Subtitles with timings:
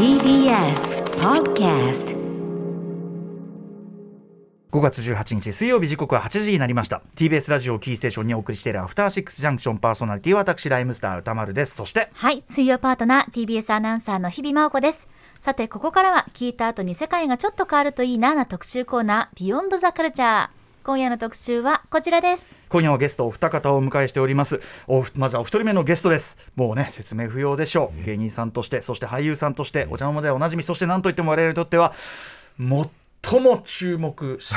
[0.00, 2.16] TBS Podcast
[4.72, 15.06] 5月18日水曜日時刻は8時になりました TBS ラジオキーステーションにお送りしているアフターシックスジャンクションパーソナリティは私ライムスター歌丸ですそしてはい、水曜パートナー TBS アナウンサーの日々真央子です。
[15.42, 20.59] さて、ここからは聞いた後に世界がちょっと変わるといいなな特集コーナー、ビヨンドザカルチャー。
[20.82, 22.54] 今夜の特集はこちらです。
[22.70, 24.62] 今夜はゲストお二方をお迎えしております。
[24.88, 26.38] おまずはお一人目のゲストです。
[26.56, 28.04] もうね説明不要でしょう。
[28.06, 31.92] 芸人さんとしてそして俳優さんとしてお茶の間ではおなじみそして何といっても我々にとっては
[32.58, 34.54] 最も注目し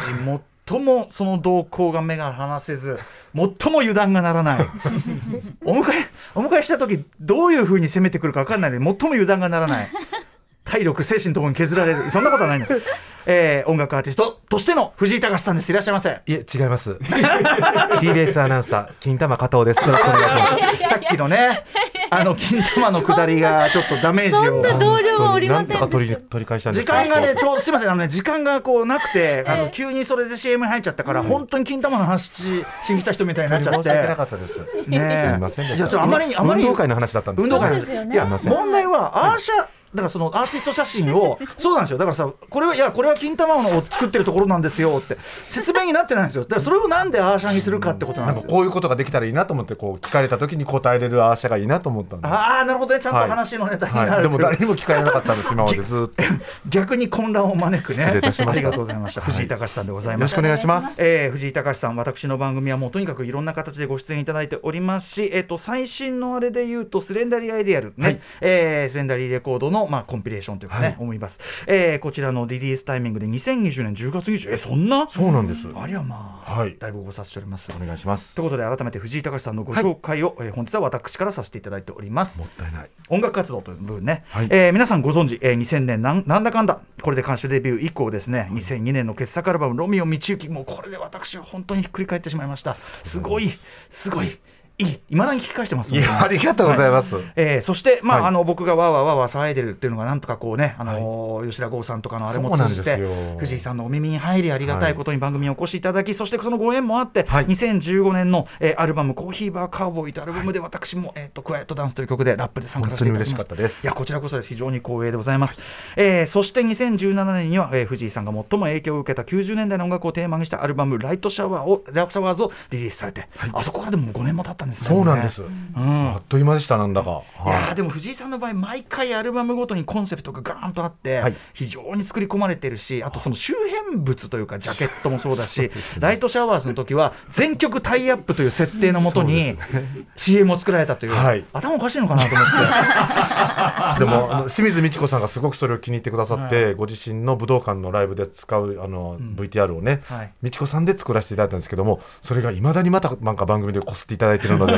[0.66, 2.98] 最もその動向が目が離せず
[3.35, 4.68] 最も油断がならない。
[5.66, 9.90] お迎えお迎えした時どういうふうに攻めてくるか分かんないのに最も油断がならない
[10.63, 12.67] 体力精神ともに削られるそんなことはないの、
[13.26, 16.91] えー音楽アーティストとしての藤井隆さんですいらっしゃいませいえ、違います。
[17.02, 19.88] TBS アナウンサー、金玉加藤です。
[19.88, 20.45] よろしくお願いしま
[20.77, 20.77] す。
[20.90, 21.63] さっきのね、
[22.09, 24.62] あの金玉の下りがちょっとダメージを。
[24.77, 33.84] 同僚はおりませんなんとか取り取り返したんです時間がね、ちょうすみません、あのね、時間がこうなくて、あの急にそれで CM 入っちゃったから、本当に金玉の話ししに来た人みたいになっちゃって。
[33.84, 34.57] 申し訳なかったです。
[34.88, 35.77] ねすみませんでした。
[35.77, 37.43] いやちょっとあまりにあまりに運動会の話だったんです。
[37.43, 41.98] 運動会のそうですよねいや問題はアーシャだからそのアーティスト写真を そうなんですよ。
[41.98, 46.44] だからさこれはいやこれは金玉を作ってるところなんですよって説明になってないんですよ。
[46.44, 48.44] だからそれをなんでアーシャにするかってことなですよ。
[48.44, 52.32] なんんかこういうことができたらいいなと思ってこう聞かれた時に答えれるアーシャがいいなと思ったんです。
[52.32, 53.00] ああなるほどね。
[53.00, 56.24] ちゃんとはい話のネタになる、はい、でも誰にも聞かれなかったんです 今までずっと。
[56.24, 56.30] よ
[56.70, 57.96] 逆に混乱を招くね。
[57.96, 58.52] 失礼いたしました。
[58.52, 60.96] ありがとうございました、藤井隆さんでございますろしくお願いします。
[60.98, 68.06] えー藤井隆さん、私の番組はもうとにかくいろんな形でご出演いただいておりますし、えっと最新のあれで言うと、スレンダリーアイデアル、ね。
[68.06, 68.22] はい。
[68.41, 70.95] えースレンダリーレコードの、まあ、コンピレーションというかね、はい。
[71.00, 75.07] 思います、えーこちらのリリースタイミングで2020年10月20えそんな？
[75.07, 75.67] そうなんです。
[75.75, 76.75] ありゃまあ、はい。
[76.78, 77.72] だいぶご無沙汰しております。
[77.72, 78.35] お願いします。
[78.35, 82.39] ということで改めて藤井隆さんのご紹介を、えー本日は私からさせていただいております。
[82.39, 82.45] も。
[82.45, 82.89] ったいない。
[83.09, 84.47] 音楽活動という部分ね、はい。
[84.50, 86.79] えー皆さんご存知、えー2000年なんなんだかんだ。
[87.01, 88.50] これで歌手デビュー以降ですね。
[88.51, 92.75] 2002年の傑作アルバム「ロミオ道行」もうこれで私は本当にひっくり返ってしまいました。
[93.03, 93.49] すごい
[93.89, 94.38] すごいいい
[94.79, 95.91] いまだに聞き返してます。
[95.91, 97.17] ねいやありがとうございます。
[97.35, 98.28] えーそして、まあはい。
[98.29, 102.97] あの僕がわーわーわーわー騒いでるっていうのがなんとかこうね、あのー吉田剛さんとかのあれも通じて
[103.38, 107.45] 藤井さんのお耳に入りありがたいことに番組にお越しいただき、そしてそのご縁もあって、はい。
[107.45, 113.85] 2015年の、えーアルバム「コーヒーバーカウボーイ」というアルバムで私も、えー、とクワイエットダンスという曲でラップで参加させていただきま本当に嬉しかったです。
[113.85, 114.47] いやこちらこそです。
[114.47, 115.59] 非常に光栄でございます、
[115.95, 124.88] えーそして2017年には、えー藤井さんが最も影響を受けた90年代の音楽をテーマにしたアルバム「ライトシャワーを」ライトシャワーズをリリースされて、あそこからでも5年も経ったんですね。
[124.88, 125.44] そうなんです。
[125.44, 125.46] う
[125.79, 126.13] ん。
[126.13, 127.22] あっという間でしたなんだか。
[127.46, 127.50] い。
[127.50, 131.35] やでも藤井さんの場合毎回アルバムごとにコンセプトがガーンとあって、はい。
[131.53, 139.57] 非常に作り込まれてるしあとその周辺物というかジャケットもそうだし ライトシャワーズの時は全曲タイアップという設定のもとに
[140.16, 141.46] CM を作られたという、はい。
[141.53, 144.00] 頭おかしいのかなと思って。
[144.00, 150.34] でも清水美智子さんがすごくそれを気に入ってくださって、ご自身の武道館のライブで使うあの、VTR をね、はい。
[150.41, 154.74] 美智子さんで作らせていただいたんですけどもそれがいまだにまたなんか番組でこすっていただいているので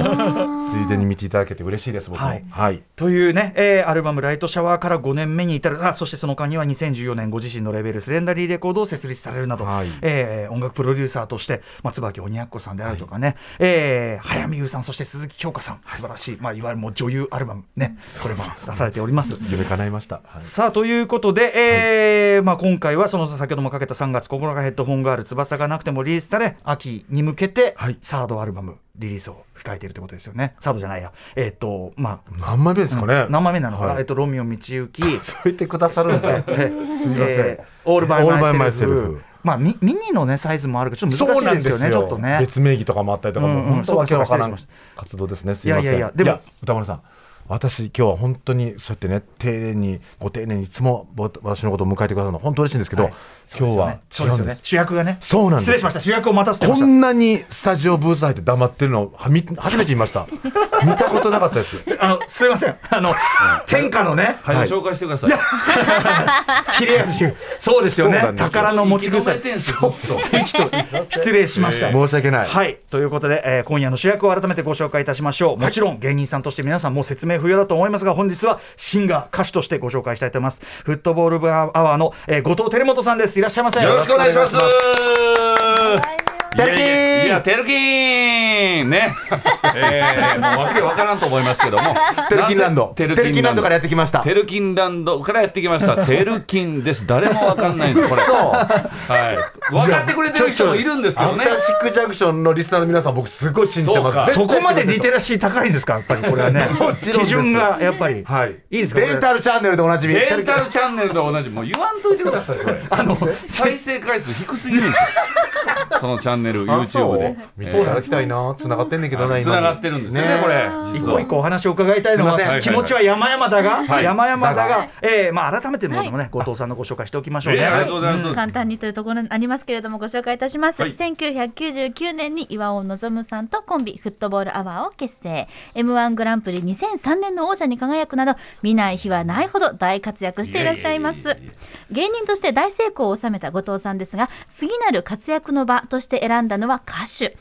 [0.69, 2.25] ついでに見ていただけて嬉しいです僕も。
[2.27, 2.45] はい。
[2.49, 9.87] はいというね、えーアルバム「ライトシャワー」から5年目に至るあそしてその間には2014年ご自身のレベルスレンダリーレコードを設立されるなど、はい。
[10.01, 19.39] えー音楽プロデューサーとして、まあ、椿鬼奴さんであるとかね、えー早見優さんそして鈴木京香さん素晴らしい、まあ、いわゆるもう女優アルバムねこれも 出されております。
[19.49, 20.43] 夢叶いました、はい。
[20.43, 27.97] さあということで、えーまあ、今回はその先ほどもかけた3月9日ヘッドホンガール翼がなくてもリリースされ秋に向けてはい。
[28.01, 30.55] サードアルバムリリースを控えているということですよね。
[30.59, 31.11] サードじゃないや。
[31.35, 32.31] えっ、とまあ。
[32.39, 33.99] 何枚目ですかね、何枚目なのかな、はい。
[33.99, 39.01] えっと、ロミオ道行き、 そう言ってくださるんでえ すみません、えーオールバイオールバイマイセルフ。
[39.01, 39.21] フ。
[39.43, 41.91] まあミミニのねサイズもあるからちょっと難しいですよね。
[41.91, 42.37] ちょっとね。
[42.39, 43.73] 別名義とかもあったりとかも、うんうん。
[43.75, 44.55] 本当わけわからん
[44.95, 45.53] 活動ですね。
[45.53, 45.83] すいません。
[45.83, 46.11] いやいやいや。
[46.15, 47.01] でも歌丸さん
[47.47, 53.13] 私今日は本当にそうやってね丁寧にご丁寧にいつもぼ私のことを迎えてくださるのは本当嬉しいんですけど、はい。
[53.57, 54.41] 今日は違そうですよね。
[54.41, 54.59] うんです。
[54.63, 55.17] 主役がね。
[55.21, 55.63] そうなんです。
[55.65, 55.99] 失礼しました。
[55.99, 56.85] 主役を待たせてまこした。
[56.87, 60.27] んなにスタジオブース入って黙ってるのはみ初めて見ました。
[60.83, 61.77] 見たことなかったです。
[61.99, 62.75] あのすいません。
[62.89, 63.13] あの
[63.67, 64.37] 天下のね。
[64.41, 65.31] はい、紹介してください。
[66.77, 67.25] 切れ味。
[67.59, 68.33] そうですよね。
[68.35, 69.93] 宝の持ち腐り生きてんすよ。
[71.09, 71.91] 失礼しました。
[71.91, 72.77] 申し訳ない、はい。
[72.89, 75.57] ということで、えー今夜の主役を改めてご紹介いたしましょう。
[75.57, 80.61] もちろん芸人さんとして皆さんもう説明不要だと思いますが本日はシンガー歌手としてご紹介したいと思います。
[80.83, 83.39] フットボール部アワーの、えー後藤輝元さんです。
[83.39, 83.81] いらっしゃいませ。
[83.81, 84.55] よろしくお願いします。
[86.55, 87.25] テルキーン！
[87.25, 88.89] いやテルキーン！
[88.89, 89.15] ね。
[89.75, 91.95] えー、もうわけわからんと思いますけども。
[92.29, 92.93] テルキンランド。
[92.95, 93.61] テルキンランド？
[93.61, 94.19] からやっってきました。
[94.21, 96.05] テルキンランドからやってきました。
[96.05, 97.05] テルキンです。
[97.05, 98.21] 誰もわかんないんですこれ。
[98.25, 98.35] そう。
[98.35, 98.71] は
[99.33, 99.71] い。
[99.71, 101.43] 分かってくれてる人もいるんですけアどね。
[101.45, 104.33] フターシックジャンクションのリスナーの皆さん僕すごい信じてます。
[104.33, 106.67] そこまでリテララシー高いんですかやっぱりこれはね。
[106.77, 107.19] もちろんです。
[107.21, 108.51] 基準がやっぱり、はい。
[108.71, 109.01] いいですか？
[109.01, 110.13] デンタルチャンネルでおなじみ。
[110.13, 112.81] デンタルチャンネルと同じもう言わんといてくださいそれ。
[112.89, 113.17] あの
[113.47, 115.07] 再生回数低すぎるんですよ。
[115.99, 117.35] そのチャンネルあ YouTube で。
[117.57, 118.55] 見ていただきたいな。
[118.57, 120.69] 繋がってんねんけどなつながってるんですよねこれ。
[120.97, 122.61] 一個一個お話を伺いたいのはすいません。
[122.61, 124.03] 気持ちは山々だが、はい。
[124.03, 127.61] 山々だが、えーまあ、改めてのものもね、後藤さんのご紹介しておきましょうね。
[127.61, 130.91] えーありがとうございます、簡単にというところにありますけれどもご紹介いたします、はい。
[130.91, 135.47] 1999年に岩尾望さんとコンビフットボールアワーを結成。
[135.73, 141.37] m 1グランプリ2003年の王者に輝くなど見ない日はないほど大活躍していらっしゃいます。
[141.91, 147.37] 芸人として大成功を収めた後藤さんですが次なる活躍の場として選選んだのは歌手。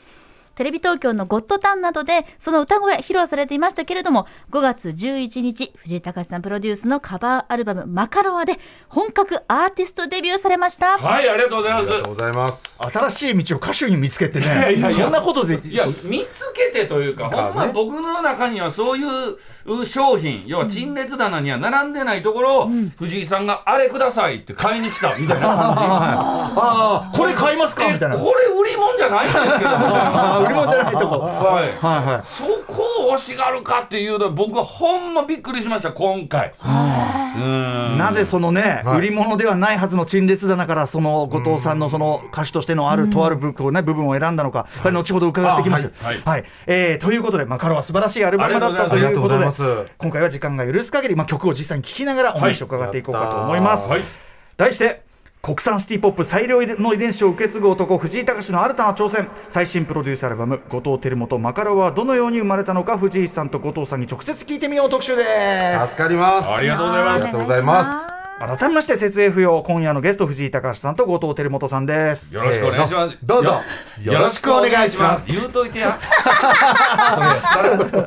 [0.55, 8.57] テレビ東京のゴッドタンなどでその歌声披露されていましたけれども5月11日藤井隆さんプロデュースのカバーアルバム「マカロワ」で
[8.89, 10.97] 本格アーティストデビューされました。
[10.97, 11.89] はいありがとうございます。
[11.89, 12.79] ありがとうございます。
[12.93, 25.81] 新しい道を歌手に見つけてね、いやいやそんなことで、いや見つけてというか、ほんま僕の中にはそういう商品要は陳列棚には並んでないところを、藤井さんが「あれください」って買いに来たみたいな感じ。
[25.85, 27.87] ああ、これ買いますか？
[27.91, 28.15] みたいな。
[28.17, 31.19] これ売り物じゃないんですけどみたいな売り物じゃないとこ。
[31.19, 31.77] はい。
[31.77, 32.25] はいはい。
[32.25, 36.51] そこを欲しがるかっていうのは僕はほんまびっくりしました今回。
[36.63, 37.39] う。
[37.39, 37.97] ん。
[37.97, 38.97] なぜそのね、はい。
[38.97, 45.91] 売り物ではないはずの陳列棚からその後藤さんのその歌手としてのあるとある部分,、ね、部分を選んだのか、これ後ほど伺ってきます。
[46.01, 46.21] あはい。
[46.23, 46.43] はい。
[46.67, 49.45] えーということで、マカロは素晴らしいアルバムだったということで
[49.97, 53.87] 今回は時間が許す限り、まあ、曲を実際に聴きながらお話を伺っていこうかと思います。
[53.87, 54.01] はい。
[54.57, 55.04] 題して
[55.45, 59.27] 国産シティポップ最良の遺伝子を受け継ぐ男藤井隆の新たな挑戦。
[59.47, 64.89] 最新プロデュースアルバム「後藤輝元マカロワ」はどのように生まれたのか藤井さんと後藤さんに直接聞いてみよう。
[64.89, 65.23] 特集で
[65.81, 65.89] す。
[65.89, 66.51] 助かります。
[66.51, 67.23] ありがとうございます。
[67.25, 72.33] ありがとうございます改めまして設営不要今夜のゲスト藤井隆さんと後藤輝元さんです。
[72.35, 73.17] よろしくお願いします。
[73.23, 73.59] どうぞ。
[74.03, 75.31] よよろしくお願いします。
[75.31, 75.99] 言うといてや。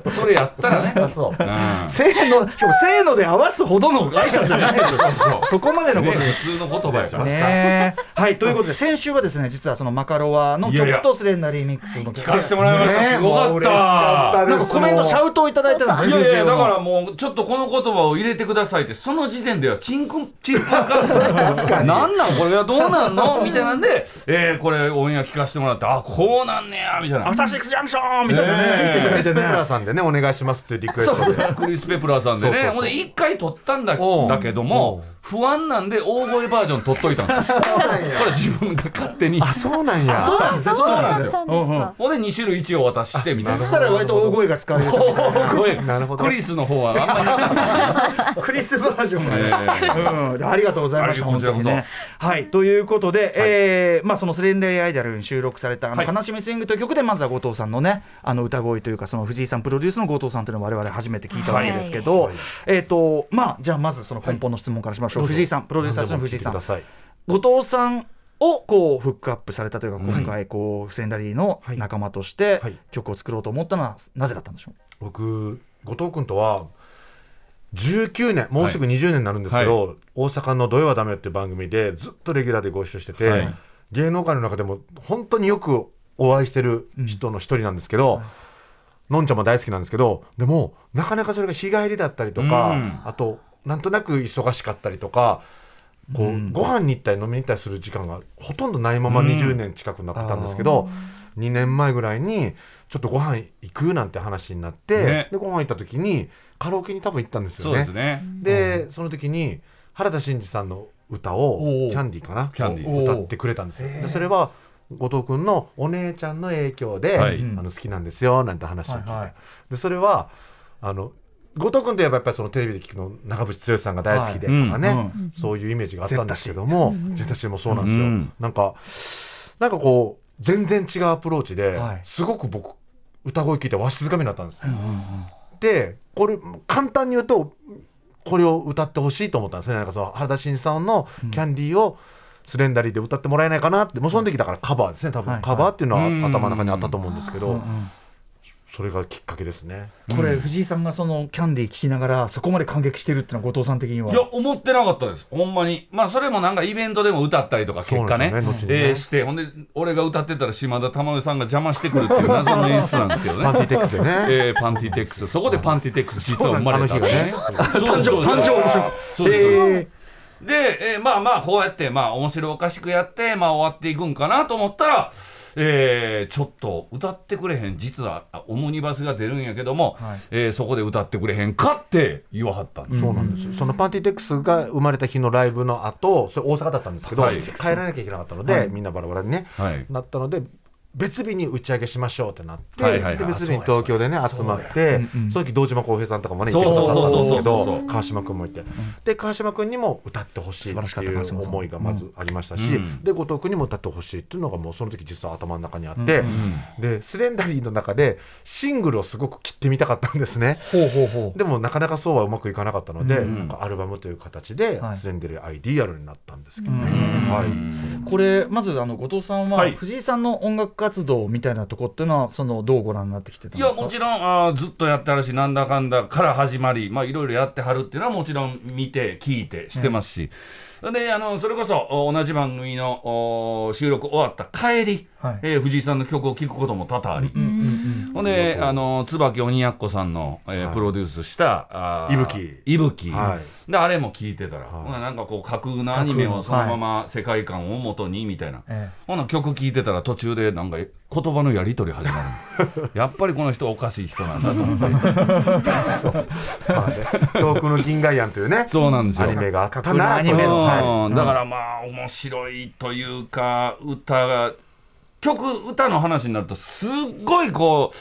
[0.08, 0.94] それやったらね。
[1.12, 1.42] そう。
[1.42, 1.48] うん。
[1.90, 4.98] せーのしかもせーので合わすほどの挨拶じゃないですよ。
[5.44, 7.24] そこまでのことね普通の言葉やから。
[7.24, 13.08] ねはいということで先週はですね実はそのマカロワの曲とスレンダリーミックスの聞かせてもらいました、ね。
[13.16, 14.44] すごかった。
[14.46, 18.94] なんかコメントシャウトをいただいてたんいですやいやだからもうちょっとこの言葉を入れてくださいって。
[18.94, 23.40] その時点ではチンクンチンパカンなんなんこれはどうなんの？
[23.44, 27.28] みたいなんで、えー、これオンエア聞かせてもらってあこうなんねやみたいな。
[27.28, 29.06] アフターシックスジャンクションみたいなね。
[29.10, 31.54] クリス・ペプラーさんでねお願いしますっていうリクエストで。
[31.54, 32.70] クリス・ペプラーさんでね。
[32.70, 33.96] ほんで一回撮ったんだ
[34.38, 37.58] けども不安なんで大声バージョン撮っといたんですよ。
[37.74, 39.40] これ自分が勝手に。
[39.42, 40.24] あそうなんや。
[40.24, 40.74] そうなんですよ。
[40.74, 41.94] そうなんですよ。
[41.98, 43.60] ほんで2種類1を渡してみたいな。
[43.60, 44.92] そしたら割と大声が使われる。
[44.92, 45.76] 大声。
[45.82, 46.24] なるほど。
[46.24, 47.24] クリスの方はあんまり。
[47.24, 49.36] なかったクリスバージョンが。
[49.36, 50.34] ねえ。
[50.34, 51.84] うん、ありがとうございました、ありがとうございます本当にね。
[52.18, 56.06] はい、ということで、えーまあ、そのスレンダリーアイドルに収録された、あのはい。
[56.06, 62.34] 悲しみスイングという曲で、まずは後藤さんのね、あの歌声というか、その藤井さんプロデュースの後藤さんというのを我々初めて聞いたわけですけど、はい。
[62.66, 65.07] えっ、と、まあ、じゃあ、まずその根本の質問からしましょう。
[65.08, 66.52] 藤井さん、プロデューサーの藤井さん。
[66.54, 68.06] 後藤さん
[68.40, 72.78] をこうフックアップされたというか、今回こうフレンダリーの仲間としてはい。
[72.90, 74.74] 曲を作ろうと思ったのはなぜだったんでしょう？
[75.00, 76.66] 僕後藤君とは
[77.74, 83.54] 19年もうすぐ20年になるんですけど、は大阪の「土曜はダメ」っていう番組でずっとレギュラーでご一緒してて、はい。
[83.92, 88.22] 芸能界の中でも本当によくお会いしてる人の一人なんですけど、
[89.10, 93.00] のんちゃんも大好きなんですけどでもなかなかそれが日帰りだったりとか、うん。
[93.04, 95.42] あとなんとなく忙しかったりとか。
[96.14, 100.88] こうご飯に行ったり飲みに行ったりする時間がほとんどないまま20年近くなってたんですけど、
[101.36, 102.54] 2年前ぐらいに
[102.88, 105.28] ちょっとご飯行くなんて話になって、ね。
[105.30, 107.80] でご飯行った時にカラオケに多分行ったんですよそうね。
[107.80, 108.22] ですね。
[108.40, 109.60] でその時に
[109.92, 111.58] 原田真二さんの歌を
[111.90, 112.50] キャンディーかな？
[112.54, 112.90] キャンディー。
[112.90, 113.90] を歌ってくれたんですよ。
[113.90, 114.52] でそれは
[114.96, 117.38] 後藤君のお姉ちゃんの影響で、はい。
[117.38, 119.34] あの好きなんですよなんて話を聞いて、はいはい。
[119.70, 120.30] でそれは
[120.80, 121.12] あの
[121.56, 124.96] 後藤君といえばやっぱりそのテレビで聞くの長渕剛さんが大好きでとかね、はい。
[124.96, 126.94] うんそういうイメージがあったんですけども。
[127.14, 128.32] ゼタシもそうなんですよ、うん。
[128.38, 128.74] なんか
[129.58, 132.00] なんかこう全然違うアプローチで、はい。
[132.04, 132.76] すごく僕
[133.24, 134.64] 歌声聞いてわしづかみになったんですよ、
[135.60, 137.52] でこれ簡単に言うと
[138.24, 139.74] これを歌ってほしいと思ったんですね。
[139.74, 141.98] なんかその原田真二さんの「キャンディー」を
[142.46, 144.00] スレンダリーで歌ってもらえないかなって。
[144.00, 145.12] もうその時だからカバーですね。
[145.12, 146.24] 多分、はいカバーっていうのはうん。
[146.24, 147.60] 頭の中にあったと思うんですけど、
[148.70, 149.88] それがきっかけですね。
[150.14, 154.12] これ藤井さんがそのキャンディー聞きながらそこまで感激してるっていうのは後藤さん的には？
[154.12, 155.26] いや思ってなかったです。
[155.30, 155.88] ほんまに。
[155.90, 158.88] まあそれもなんかイベントでも歌ったりとか結果ねそうなんですよねね。
[158.88, 163.44] えーしてほんで俺が歌ってたら島田珠代さんが邪魔してくるっていう謎の演出なんですけどね。
[163.44, 164.08] パンティテックスでね。
[164.28, 165.26] えーパンティテックス。
[165.26, 169.88] そこでパンティテックス実は生まれたそうなんですそう誕生そうそう誕生そうですそうです。
[169.88, 169.88] へ
[170.40, 175.12] で、えーまあまあこうやってまあ面白おかしくやってまあ終わっていくんかなと思ったら、
[175.60, 177.76] えーちょっと歌ってくれへん。
[177.76, 180.20] 実はあオムニバスが出るんやけども、はい。
[180.30, 183.52] えーそこで歌ってくれへんかって言わはったんです、そうなんですよ。
[183.52, 187.42] そのパンティテックスが生まれた日のライブの後それ大阪だったんですけど、はい。
[187.42, 188.68] 帰らなきゃいけなかったので、はい。
[188.68, 189.84] みんなバラバラにね、はい。
[189.90, 190.42] なったので
[190.98, 193.18] 別日に打ち上げしましょうってなって、はいはいはい。
[193.18, 195.30] で別日に東京でね集まってうんうん。
[195.30, 198.62] その時堂島康平さんとかもねいそうてくださったんですけど川島君もいて、
[199.04, 203.02] で川島君にも歌ってほしいっていう思いがまずありましたし、うん。
[203.02, 206.22] でで後藤君にも歌ってほしいっていうのがもうその時実は頭の中にあって、
[206.78, 210.58] でスレンダリーの中でシングルをすごく切ってみたかったんですね。
[210.70, 211.38] ほうほうほう。
[211.38, 214.96] でもなかなかそうはうまくいかなかったので、うんなんかアルバムという形ではい。
[214.96, 216.90] スレンデルアイディアルになったんですけどね。
[216.90, 217.32] うん。
[217.32, 218.10] はい。
[218.10, 219.72] これまずあの後藤さんは、はい。
[219.72, 223.76] 藤井さんの音楽活動みたいなとこっていうのはそのどうご覧になってきてたんいですか？
[223.76, 230.30] やもちろんあーずっとやってはるしなんだかんだから始まりまあいろいろやってはるっていうのはもちろん見て聞いてしてますし、
[230.92, 233.00] であのそれこそお同じ番組の
[233.68, 235.38] お収録終わった帰り、はい。
[235.42, 240.74] えー藤井さんの曲を聴くことも多々あり、うんうんほんで、あの椿鬼奴さんの、えーはい。
[240.74, 243.38] プロデュースした、いぶきいぶき、は
[243.68, 244.84] であれも聞いてたら、はい。
[244.86, 252.16] ほななんかこう架空のアニメをそのまま世界観を元にみたいな、えほな曲聴いてたら途中でなんか言葉のやり取り始ま
[252.82, 255.70] る やっぱりこの人おかしい人なんだと思って。
[256.64, 257.06] そうなんで
[257.38, 259.28] 遠くの銀河ヤンというねそうなんですよ。
[259.28, 261.10] アニメがあったなアニメのはい。
[261.10, 264.52] うんだからまあ面白いというか歌が
[265.20, 266.90] 曲歌の話になるとすっ
[267.24, 267.92] ごいこ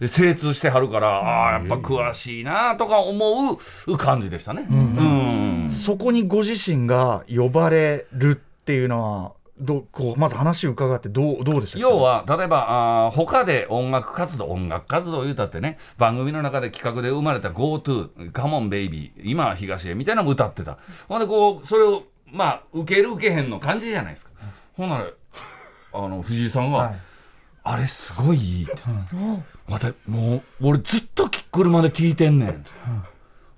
[0.00, 4.66] う精通してはるからああやっぱ詳しいなとか思う感じでしたね。
[4.70, 5.70] うん。
[5.70, 11.78] そこにご自身が呼ばれるっていうのはどうこうまず話を伺ってどうどうでした？
[11.78, 20.76] か要は例えばあー他で音楽活動音楽活動言うたってね番組の中で企画で生まれた GoTo「カモンベイビー今は東へ」みたいなのも歌ってた。
[21.08, 24.32] ほんでこうそれをまあ受ける受けへんの感じじゃないですか。
[24.76, 25.06] ほんなら
[26.04, 26.94] あの藤井さんが、はい。
[27.68, 28.72] あれすごいいいって、
[29.68, 32.70] わたもう俺ずっとき車で聴いてんねんって、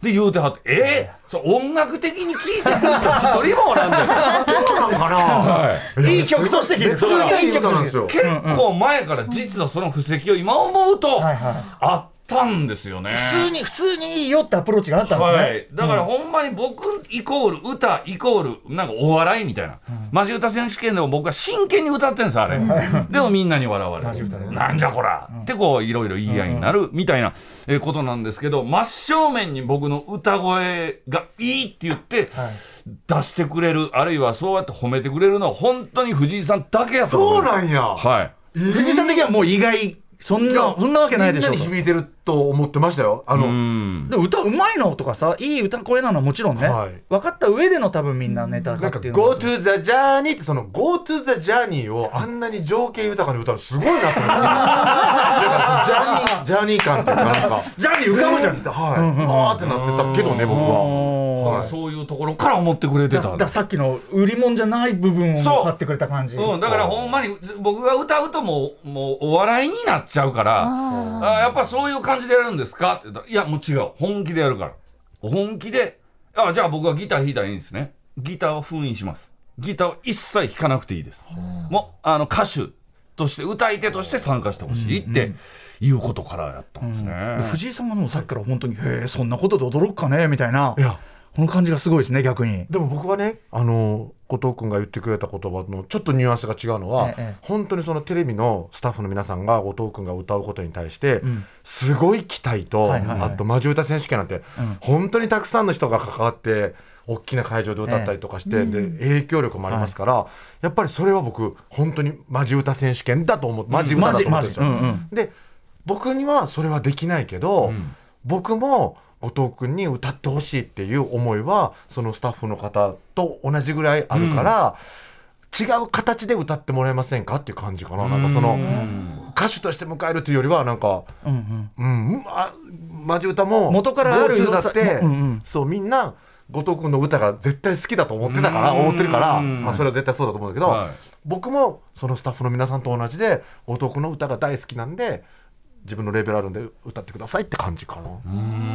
[0.00, 4.00] で言うてはってえー、そう音楽的に聴いてる人一人もおらんねん
[4.46, 5.16] そうなのかな。
[5.16, 6.16] はい。
[6.16, 8.06] いい曲として聞いてめちゃめちゃいい歌なんですよ。
[8.06, 8.24] 結
[8.56, 13.10] 構前から実はその布石を今思うとあったんですよね。
[13.32, 19.80] 普通に普通にいいよってアプローチがあったんですね、はい、だからほんまに僕イコール歌イコールなんかお笑いみたいな、
[20.12, 22.58] マジ歌選手権でも僕は真剣に歌ってるんですあれ、
[23.10, 24.08] でもみんなに笑われる。
[24.08, 24.54] マジ歌でね。
[24.54, 27.32] なんじゃこら、ってこういろいろ言い合いになるみたいな
[27.66, 32.50] えーことなんですけど真正面に僕の歌声がいいって言ってはい。
[33.06, 37.82] 出してくれるあるいはそうやって褒めてくれるのは本当に藤井さんだけやと思そうなんや。
[37.82, 38.32] はい。
[38.54, 41.58] 藤井さん的にはもう意外そんなそんなわけないでしょうと。
[41.58, 43.24] みんなに響いてると思ってましたよ。
[43.26, 44.08] あの、うん。
[44.10, 47.02] でも歌うまいのとかさいい歌声なのはもちろんね、はい。
[47.08, 54.26] 分かった上での多分みんなネタなんかっていうの Go は to the journey ってその Go to the journey をあんなに情景豊かに歌うのすごいなと思って。
[54.28, 57.62] なんかジャーニー、ジャーニー感っていうかなんか。
[57.78, 59.26] ジャーニー浮かぶじゃん、はい。
[59.26, 60.84] わーってなってたけどね、僕は。
[60.84, 61.18] は
[61.48, 61.62] はい。
[61.62, 65.64] そういうところから思ってくれてただださっきの売り物じゃない部分をそう。
[65.64, 66.36] 買ってくれた感じ。
[66.36, 70.64] うん、だからほんまに僕が歌うともうもうお笑いになっちゃうから。
[70.64, 72.94] ああやっぱそういう感じでやるんですか？
[72.94, 73.90] って言ったらいやもう違う。
[73.96, 74.72] 本気でやるから。
[75.20, 76.00] 本気で
[76.34, 77.94] あじゃあ僕はギター弾いたらいいんですね。
[78.16, 79.32] ギターを封印します。
[79.58, 81.24] ギターを一切弾かなくていいです。
[81.70, 82.68] もうあの歌手
[83.16, 85.00] として歌い手として参加してほしい。
[85.00, 85.32] って
[85.80, 90.74] いうことからやったんですね、藤井さんがもうさっきから本当に「へえそんなことで驚くかね」みたいな。
[90.78, 90.98] いや、
[91.38, 92.66] この感じがすごいですね逆に。
[92.68, 101.44] でも僕はね、あの、後藤君が言ってくれた言葉のちょっとニュアンスが違うのは、ええ本当にそのテレビのスタッフの皆さんが後藤君が歌うことに対して、ん。
[101.62, 103.30] すごい期待と、はいはいはい。
[103.30, 104.42] あとマジ歌選手権なんて、
[104.80, 106.74] 本当にたくさんの人が関わって
[107.06, 110.26] 大きな会場で歌ったりとかして、で影響力もありますから、
[110.60, 114.66] やっぱりそれは僕本当にマジ歌選手権だと思ってマジ歌だと思ってるんですよ。
[114.66, 115.08] うんうん。
[115.12, 115.30] で
[115.86, 117.72] 僕にはそれはできないけど、
[118.24, 124.76] 僕も後藤君に歌ってほしいっていう思いはそのスタッフの方と同じぐらいあるから、
[125.58, 127.36] 違う形で歌ってもらえませんか？
[127.36, 128.58] っていう感じかな、なんかその
[129.36, 132.12] 歌手として迎えるというよりはなんか、うんうん。
[132.12, 132.52] うん、あ
[132.90, 135.42] マジ歌も元からあるだって、うんうん。
[135.44, 136.14] そうみんな
[136.50, 140.90] 後藤君の歌が絶対好きだと思ってたから、うん思ってるから、うんまあ、それは絶対そうだと思うんだけど、はい。
[141.24, 145.24] 僕もそのスタッフの皆さんと同じで後藤君の歌が大好きなんで
[145.88, 148.10] 自分のレベルあるんで歌ってくださいって感じかな。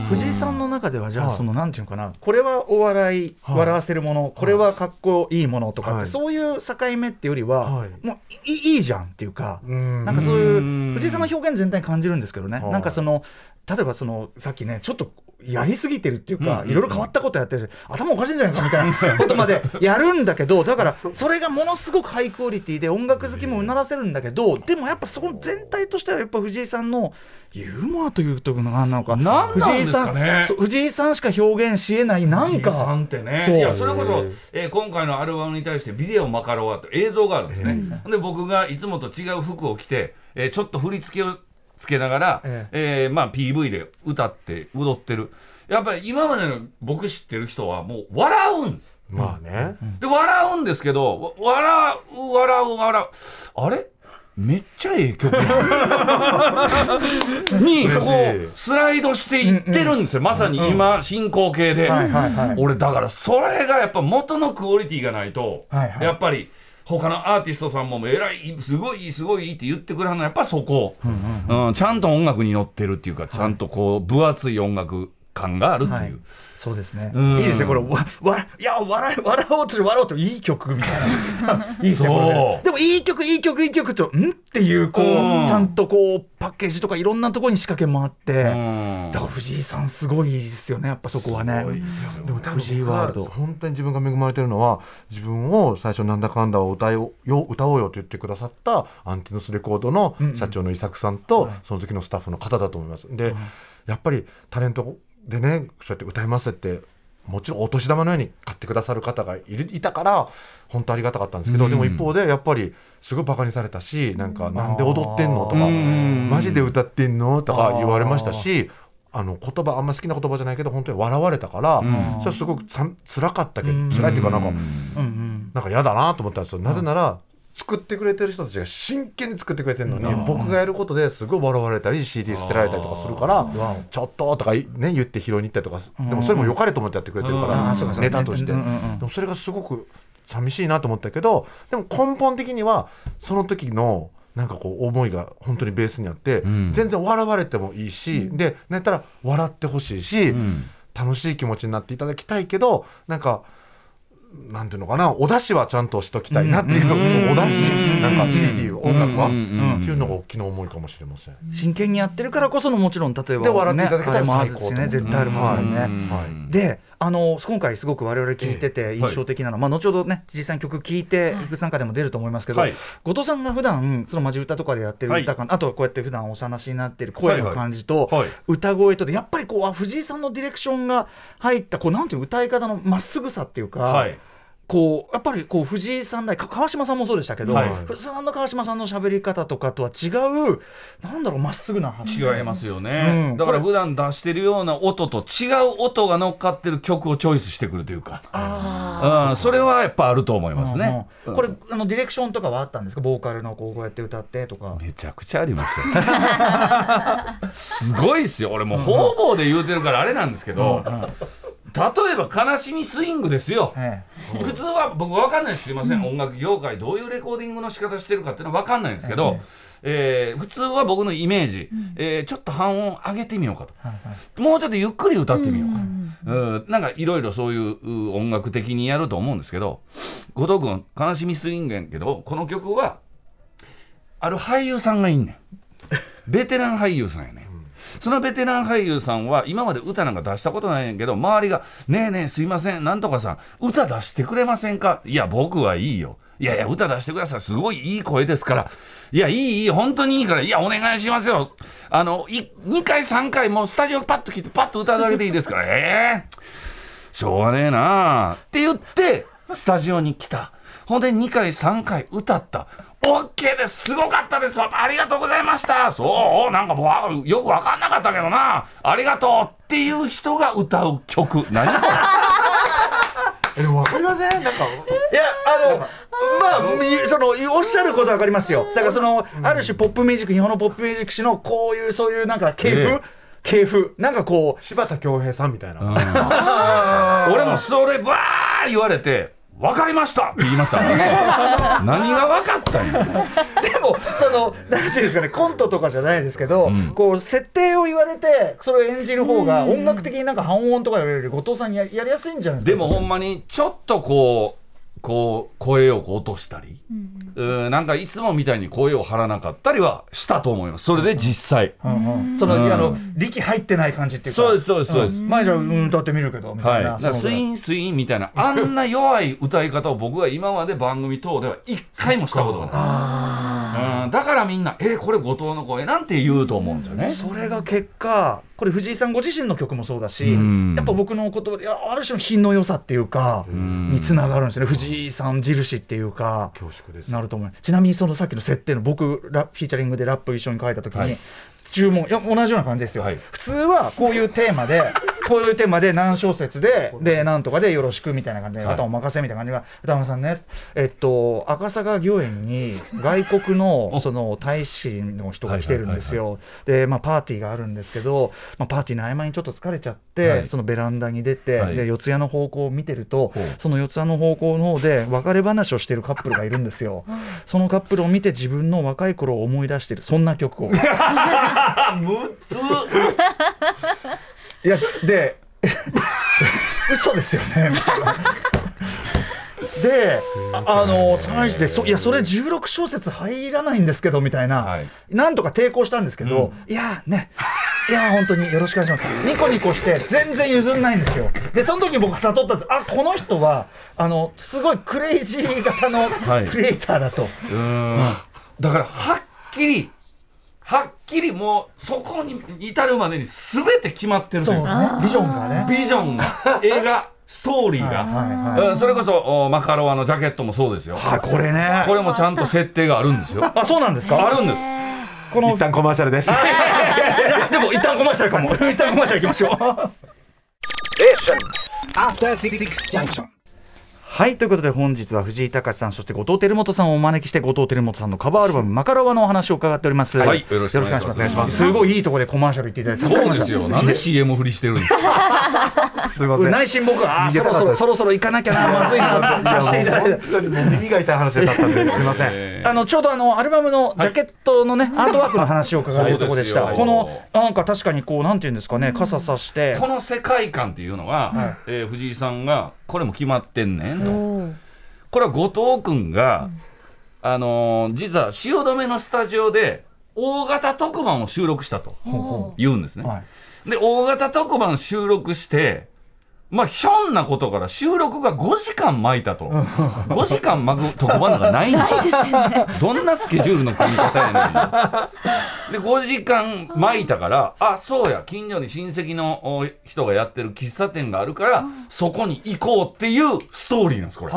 [0.09, 1.37] 藤井さんの中ではじゃあはい。
[1.37, 2.11] そのなんていうのかな。
[2.19, 3.57] これはお笑いはい。
[3.59, 6.03] 笑わせるものこれはかっこいいものとかっはい。
[6.05, 7.89] てそういう境目っていうよりははい。
[8.05, 10.05] もういいいいじゃんっていうかうん。
[10.05, 10.93] なんかそういううん。
[10.95, 12.59] 藤井さんの表現全体に感じるんですけどね。
[12.59, 12.71] はい。
[12.71, 13.23] なんかその
[13.69, 15.11] 例えばそのさっきねちょっと
[15.47, 17.69] やりすぎてるっていうかうんいろいろ変わったことやってる。
[17.89, 27.13] 頭おかしいんじゃないかみたいな ことまでやるんだけどだからそれがものすごくハイクオリティで音楽好きもうならせるんだけどでもやっぱそこ全体としてはやっぱ藤井さんの
[27.51, 29.15] ユーモアというと何なのか。
[29.15, 30.13] 何なんですかね。
[30.17, 33.45] 藤井さんそう藤井さんしか表現しえないなん藤井さかんってね。
[33.47, 41.37] いやそれこそ、えー今回のアルバムに対してビデオマカロワって映像があるんですね、で僕がいつもと違う服を着て、えーちょっと振り付けを
[41.83, 43.07] つけながら、ええ。
[43.11, 45.31] ーまあ、PV で歌って踊ってる。
[45.67, 48.77] やっぱり今までの僕知ってる人はもう笑うん。
[48.77, 49.75] ですまあね。
[49.99, 51.97] で笑うんですけどわ笑
[52.31, 53.07] う笑う笑う。
[53.55, 53.85] あれ？
[54.35, 55.31] めっちゃええ曲
[57.61, 57.99] にこ
[58.45, 62.55] うスライドしていってるんですよ、まさに今進行形で、はいはいはい。
[62.57, 66.05] 俺だからそれがやっぱ元のクオリティがないと、はいはい。
[66.05, 66.49] やっぱり
[66.85, 75.99] 他のアーティストさんもえらいすごいすごいって言ってくれるのはやっぱそこ、うんちゃんと音楽に乗ってるっていうかちゃんとこう分厚い音楽感があるっていう。
[75.99, 76.13] はい
[76.63, 77.11] そうですね。
[77.13, 77.65] うんいいですね。
[77.65, 80.91] これ、わ、わ、いや、笑い、笑おうとして笑おうと、いい曲みたい
[81.45, 81.65] な。
[81.83, 82.07] いいですね。
[82.07, 88.43] これねそうでも、いい曲、いい曲、いい曲と、んっていう、こうんう、ちゃんとこう、パッケージとか、いろんなところに仕掛けもあって。
[88.43, 90.87] うんだから、藤井さん、すごいですよね。
[90.87, 91.65] やっぱ、そこはね。
[92.25, 103.13] でも藤井ワールド本当に自分が恵まれてるのは自分を最初なんだかんだを歌おうよ歌おうよと言ってくださったアンティノスレコードの社長の伊作さんと、その時のスタッフの方だと思います。
[103.13, 103.35] で、
[103.85, 104.95] やっぱりタレント
[105.27, 106.81] でねそうやって歌いますって
[107.25, 110.27] もちろんお年玉のように買ってくださる方がいるいたから
[110.67, 111.71] 本当ありがたかったんですけど、うん。
[111.71, 115.45] でも一方でやっぱりすごいバカにされたしなんかなんで踊ってんの？
[115.45, 116.29] とかうん。
[116.29, 117.41] マジで歌ってんの？
[117.41, 118.69] とか言われましたし
[119.13, 121.83] あの言葉あんま好きな言葉じゃないけど本当に笑われたから、ん。
[122.19, 124.51] それはすごくさ辛かったけどうん辛いっていうかなんか、う
[125.01, 125.51] ん。
[125.53, 127.19] なんか嫌だなと思ったんですよ、なぜなら
[127.63, 130.25] 作ってくれてる人たちが真剣に作ってくれてるのに、うん。
[130.25, 133.49] 僕がやることですごい笑われたり CD 捨てられたりとかするから
[133.89, 136.09] ちょっととか、ね、言って拾いに行ったりとかうん。
[136.09, 137.49] でもそれも良かれと思ってやってくれてるかうん。
[137.49, 138.51] らネタとして。
[138.51, 139.87] でもそれがすごく
[140.25, 146.73] 寂しいなと思ったけどでも根本的にはその時のなんかこう思いが本当にベースにあって、ん。
[146.73, 150.65] 全然笑われてもいいし、でなんやったら笑ってほしいし、ん。
[150.93, 153.41] 楽しい気持ちになっていただきたいけどなんか
[154.53, 161.35] なんていうのかなお出汁はちゃんとしときたいなっていうのうんもお出汁なんか CD 音楽は、っていうのが大きな思いかもしれません。
[161.51, 172.73] 真剣にやってるからこそのもちろん例えばで笑っていただけたら最高ね絶対ありますもんね、であの今回すごく我々聞いてて印象的なのは、まあ、後ほどね実際に曲聴いていく参加でも出ると思いますけど、はい。
[173.03, 178.09] 後藤さんが普段そのマジ歌とかでやってる歌感、あとはこうやって普段お話になってる声の感じと、
[178.47, 181.07] 歌声とでやっぱりこうあ藤井さんのディレクションが
[181.39, 184.17] 入ったこうなんていう歌い方のまっすぐさっていうか、はい
[184.65, 187.69] こうやっぱりこう藤井さんらか川島さんもそうでしたけど、はい。
[187.85, 190.61] 藤井さんの川島さんの喋り方とかとは違う
[191.01, 193.37] なんだろうまっすぐな発声違いますよね、うん。
[193.37, 201.03] だから普段出してるような音と違う音が乗っかってる曲をチョイスしてくるというか、あうん、それはやっぱあると思いーますね、うんうん
[201.35, 203.01] これあのディレクションとかはあったんですか？
[203.01, 204.77] ボーカルのこうこうやって歌ってとか。
[204.81, 205.85] めちゃくちゃありますよ。
[207.49, 208.51] すごいっすよ。
[208.51, 210.83] 俺もう方々で言うてるからあれなんですけど、
[211.75, 214.03] 例えば「悲しみスイング」ですよ、え
[214.43, 215.65] 普通は僕分かんないです。
[215.65, 219.39] すいません、音楽業界どういうレコーディングの仕方してるかっていうのは分かんないんですけど、
[219.81, 224.41] えー普通は僕のイメージ、えーちょっと半音上げてみようかと、はいはい。
[224.41, 229.81] もうちょっとゆっくり歌ってみようか、うんなんかいろいろそういうう音楽的にやると思うんですけど
[230.35, 232.99] 後藤君「悲しみスイング」やんけどこの曲は
[234.21, 235.35] ある俳優さんがいんねん。
[236.27, 237.52] ベテラン俳優さんやねん
[237.99, 246.17] そのベテラン俳優さんは今まで歌なんか出したことないねんけど周りが「ねえねえすいませんなんとかさん歌出してくれませんか?」いや僕はいいよ。
[246.39, 247.41] いやいや歌出してください。
[247.41, 248.71] すごいいい声ですから。
[249.11, 250.41] いやいいいい本当にいいから。
[250.41, 251.51] いやお願いしますよ。
[251.89, 255.63] あのい2回3回もうスタジオパッと来てパッと歌うだけでいいですから。
[255.69, 256.37] ええ
[257.11, 258.31] しょうがねえな。
[258.31, 260.51] あって言ってスタジオに来た。
[260.87, 262.67] ほんで2回3回歌った
[263.05, 263.85] オッケーです。
[263.85, 264.57] すごかったです。
[264.59, 265.91] わありがとうございました。
[265.91, 266.89] そうなんかも
[267.23, 268.65] うよく分かんなかったけどな。
[268.81, 271.45] ありがとうっていう人が歌う曲。
[271.51, 271.87] 何これ？
[273.55, 274.43] えでもわかりません？
[274.43, 274.67] なんかい
[275.15, 275.87] やあのま
[276.57, 278.65] あみそのおっしゃることはわかりますよ。
[278.73, 283.01] だからその、ある種ポップミュージック日本のポップミュージック史のこういうそういうなんか系譜、ええ。
[283.43, 283.93] 系譜？
[283.97, 290.31] なんかこう柴田恭平さんみたいな、 俺もそればー言われて分かりました。
[290.31, 290.77] って言いました。
[291.85, 293.03] 何が分かったんや。
[293.03, 296.93] でもそのなんていうんですかねコントとかじゃないですけど、うん。
[296.95, 302.71] こう設定を言われてそれを演じる方が音楽的になんか半音とか言われるより後藤さんにややりやすいんじゃないですか？
[302.71, 304.62] でもほんまにちょっとこう
[305.03, 306.79] こう声をこう落としたり、
[307.35, 310.85] うん、なんかいつもみたいに声を張らなかったりはしたと思います。
[310.85, 312.37] それで実際、うんうん。
[312.37, 312.71] その、うん。
[312.71, 314.41] あの力入ってない感じっていうか。
[314.41, 315.27] そうですそうですそうです、ん。
[315.27, 316.83] 前じゃうん歌ってみるけどみはい、たい。
[316.85, 327.09] な、だからスインスインみたいなあんな弱い歌い方を僕は今まで番組等では一回もしたことがない、うん、だからみんな「えーこれ後藤の声」なんて言うと思うんですよね。
[327.09, 330.75] それが結果これ藤井さんご自身の曲もそうだし、うん。
[330.75, 333.91] やっぱ僕の言葉やある種の品の良さっていうか、ん。
[333.91, 334.69] につながるんですよね。
[334.69, 336.51] 藤井さん印っていうか。
[336.53, 337.11] 恐縮です。
[337.11, 337.51] なると思う。
[337.61, 341.17] ちなみにそのさっきの設定の僕ラフィーチャリングでラップ一緒に書いた時に、はい
[341.73, 342.05] 注文。
[342.05, 343.19] いや同じような感じですよ、はい。
[343.31, 344.83] 普通はこういうテーマで
[345.27, 348.73] こういうテーマで何小節ででなんとかでよろしくみたいな感じで、はい。
[348.75, 350.35] 歌お任せみたいな感じが歌丸さんね
[350.75, 356.39] えっと赤坂御苑に外国のその大使の人が来てるんですよ。
[356.65, 360.47] でまあパーティーがあるんですけど、まあ、パーティーの合間にちょっと疲れちゃって、はい。
[360.47, 361.75] そのベランダに出て、はい。
[361.75, 367.05] で四谷の方向を見てるとその四谷の方向の方で別れ話をしてるカップルがいるんですよ。
[367.47, 370.03] そのカップルを見て自分の若い頃を思い出してる。
[370.03, 370.71] そんな曲を。
[374.63, 375.37] いやで
[376.91, 377.71] 嘘ですよね。
[379.81, 380.19] で、
[380.53, 384.87] ああの最初でそいやそれ16小節入らないんですけどみたいな、はい。
[385.09, 387.31] なんとか抵抗したんですけど、いやね
[387.89, 389.27] いや本当によろしくお願いします。
[389.27, 391.29] ニコニコして全然譲んないんですよ。
[391.53, 392.71] でその時に僕悟ったんです。
[392.71, 396.45] あこの人はあのすごいクレイジー型のはい。
[396.45, 397.97] クリエイターだと、うん。
[398.59, 399.21] だからはっ
[399.53, 399.89] きり
[400.61, 404.69] はっきりもうそこに至るまでに全て決まってるとそいうね。
[405.01, 405.65] ビジョンがね。
[405.69, 406.25] ビジョンが。
[406.63, 409.13] 映画ストーリーが、はいはいうんそれこそ
[409.45, 411.83] おマカロワのジャケットもそうですよ、はいこれね。
[411.87, 413.49] これもちゃんと設定があるんですよ。
[413.55, 414.27] あそうなんですか？
[414.27, 414.61] あるんです。
[415.33, 416.29] この一旦コマーシャルです。
[417.49, 418.53] でも一旦コマーシャルかも。
[418.69, 419.51] 一旦コマーシャルいきましょう。
[421.95, 423.25] After Six Junction.
[424.15, 430.19] はいということで本日は藤井隆さんそして後藤輝元さんをお招きして後藤輝元さんのカバーアルバム「マカロワ」のお話を伺っております。
[430.19, 431.51] はいよろしくお願いします。
[431.53, 431.57] す。
[431.57, 431.71] す。
[431.71, 433.67] ごいいいところでコマーシャル言っていただいてそうですよ。
[433.67, 434.99] なんで CM 振りしてるんですか？
[436.09, 436.51] すいません。
[436.51, 440.09] 内心僕はあーそろそろそろそろ行かなきゃな まずいなとさせていただいて。
[440.11, 442.27] 本当にもう耳が痛い話だったんですいません。
[442.31, 446.61] えーあのちょうどあのアルバムのジャケットのね、アートワークの話を伺っているところでした。
[446.61, 449.75] このなんか確かにこうなんていうんですかね傘さして。
[449.79, 454.55] この世界観っていうのが、えー藤井さんがこれも決まってんねんと。
[455.11, 456.47] これは後藤君が、
[457.21, 459.83] あのー実は汐留のスタジオで
[460.15, 461.95] 大型特番を収録したと
[462.57, 463.03] 言うんですね。
[463.07, 463.21] は
[463.65, 463.69] い。
[463.69, 465.87] で大型特番収録して
[466.53, 469.45] まあひょんなことから収録が5時間巻いたと。
[469.49, 472.39] 5時間巻く特番なんかないんですよ。
[472.79, 474.31] どんなスケジュールの組み方やね
[475.69, 484.33] んで5時間巻いたからあそうや近所に親戚のお人がやってる喫茶店があるからそこに行こうっていうストーリーなんですこれ。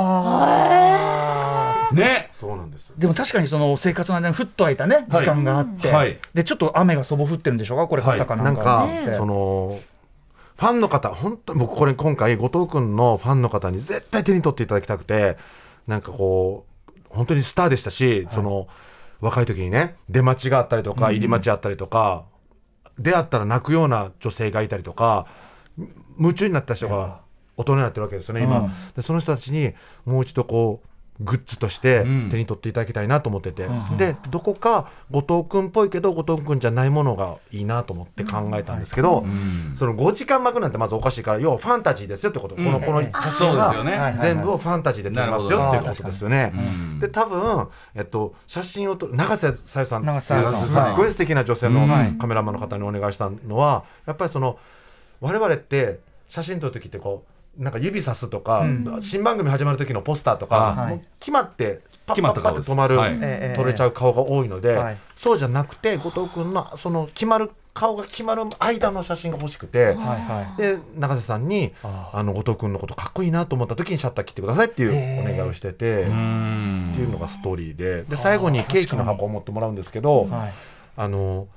[2.03, 2.31] ね。
[2.33, 9.79] そうなんですでも確かにその生活の間にふっと空いたね時間があって、はいでちょっと雨がそぼ降ってるんでしょうかこれはいなかなんんかねその
[10.57, 15.37] ファンの方本当に僕これ今回後藤君のファンの方に絶対手に取っていただきたくて
[15.87, 16.67] なんかこ
[16.99, 18.69] う本当にスターでしたし、その
[19.21, 22.25] 若い時にね出待ちがあったりとか入り待ちあったりとか、
[22.99, 25.27] 出会ったら泣くような女性がいたりとか
[26.19, 27.21] 夢中になった人が
[27.57, 28.73] 大人になってるわけですよね今、うん。
[28.95, 29.73] でその人たちに
[30.05, 30.89] もう一度こう
[31.21, 32.29] グッズとしてうん。
[32.31, 39.25] 手に取っていただきたいなと思ってて、でどこか後藤君っぽいけど後藤君じゃないものがいいなと思って考えたんですけど、
[39.77, 46.53] その5時間幕なんてまずおかしいから要はファンタジーですよってこと、このこの写真が全部をファンタジーで撮りますよっていうことですよね。
[46.55, 46.61] う
[46.97, 47.01] ん。
[47.01, 50.03] で多分、えっと、写真を撮る永瀬さゆさん。
[50.03, 52.19] っていうすっごい素敵な女性のうん。
[52.19, 54.59] カメラマンの方にお願いしたのはやっぱりその
[55.21, 58.99] 我々って写真撮る時ってこうなんか指さすとか、うん。
[59.03, 60.89] 新番組始まる時のポスターとか、はい。
[60.91, 63.13] もう決まってパッパッパッて止まる、はい。
[63.15, 64.99] ええ撮れちゃう顔が多いので、はい。
[65.17, 69.87] そうじゃなくて後藤君のその決まる顔が決まる間の写真が欲しくて。
[69.87, 70.61] はいはい。
[70.61, 72.23] で永瀬さんにああ。
[72.23, 76.91] の後藤君のことかっこいいなと思った時にシャッター切ってくださいっていうお願いをしてて、うん。
[76.93, 78.03] っていうのがストーリーで。
[78.03, 80.53] で最後にケーキの箱を持ってもらうんですけど、はい。
[80.99, 81.49] あの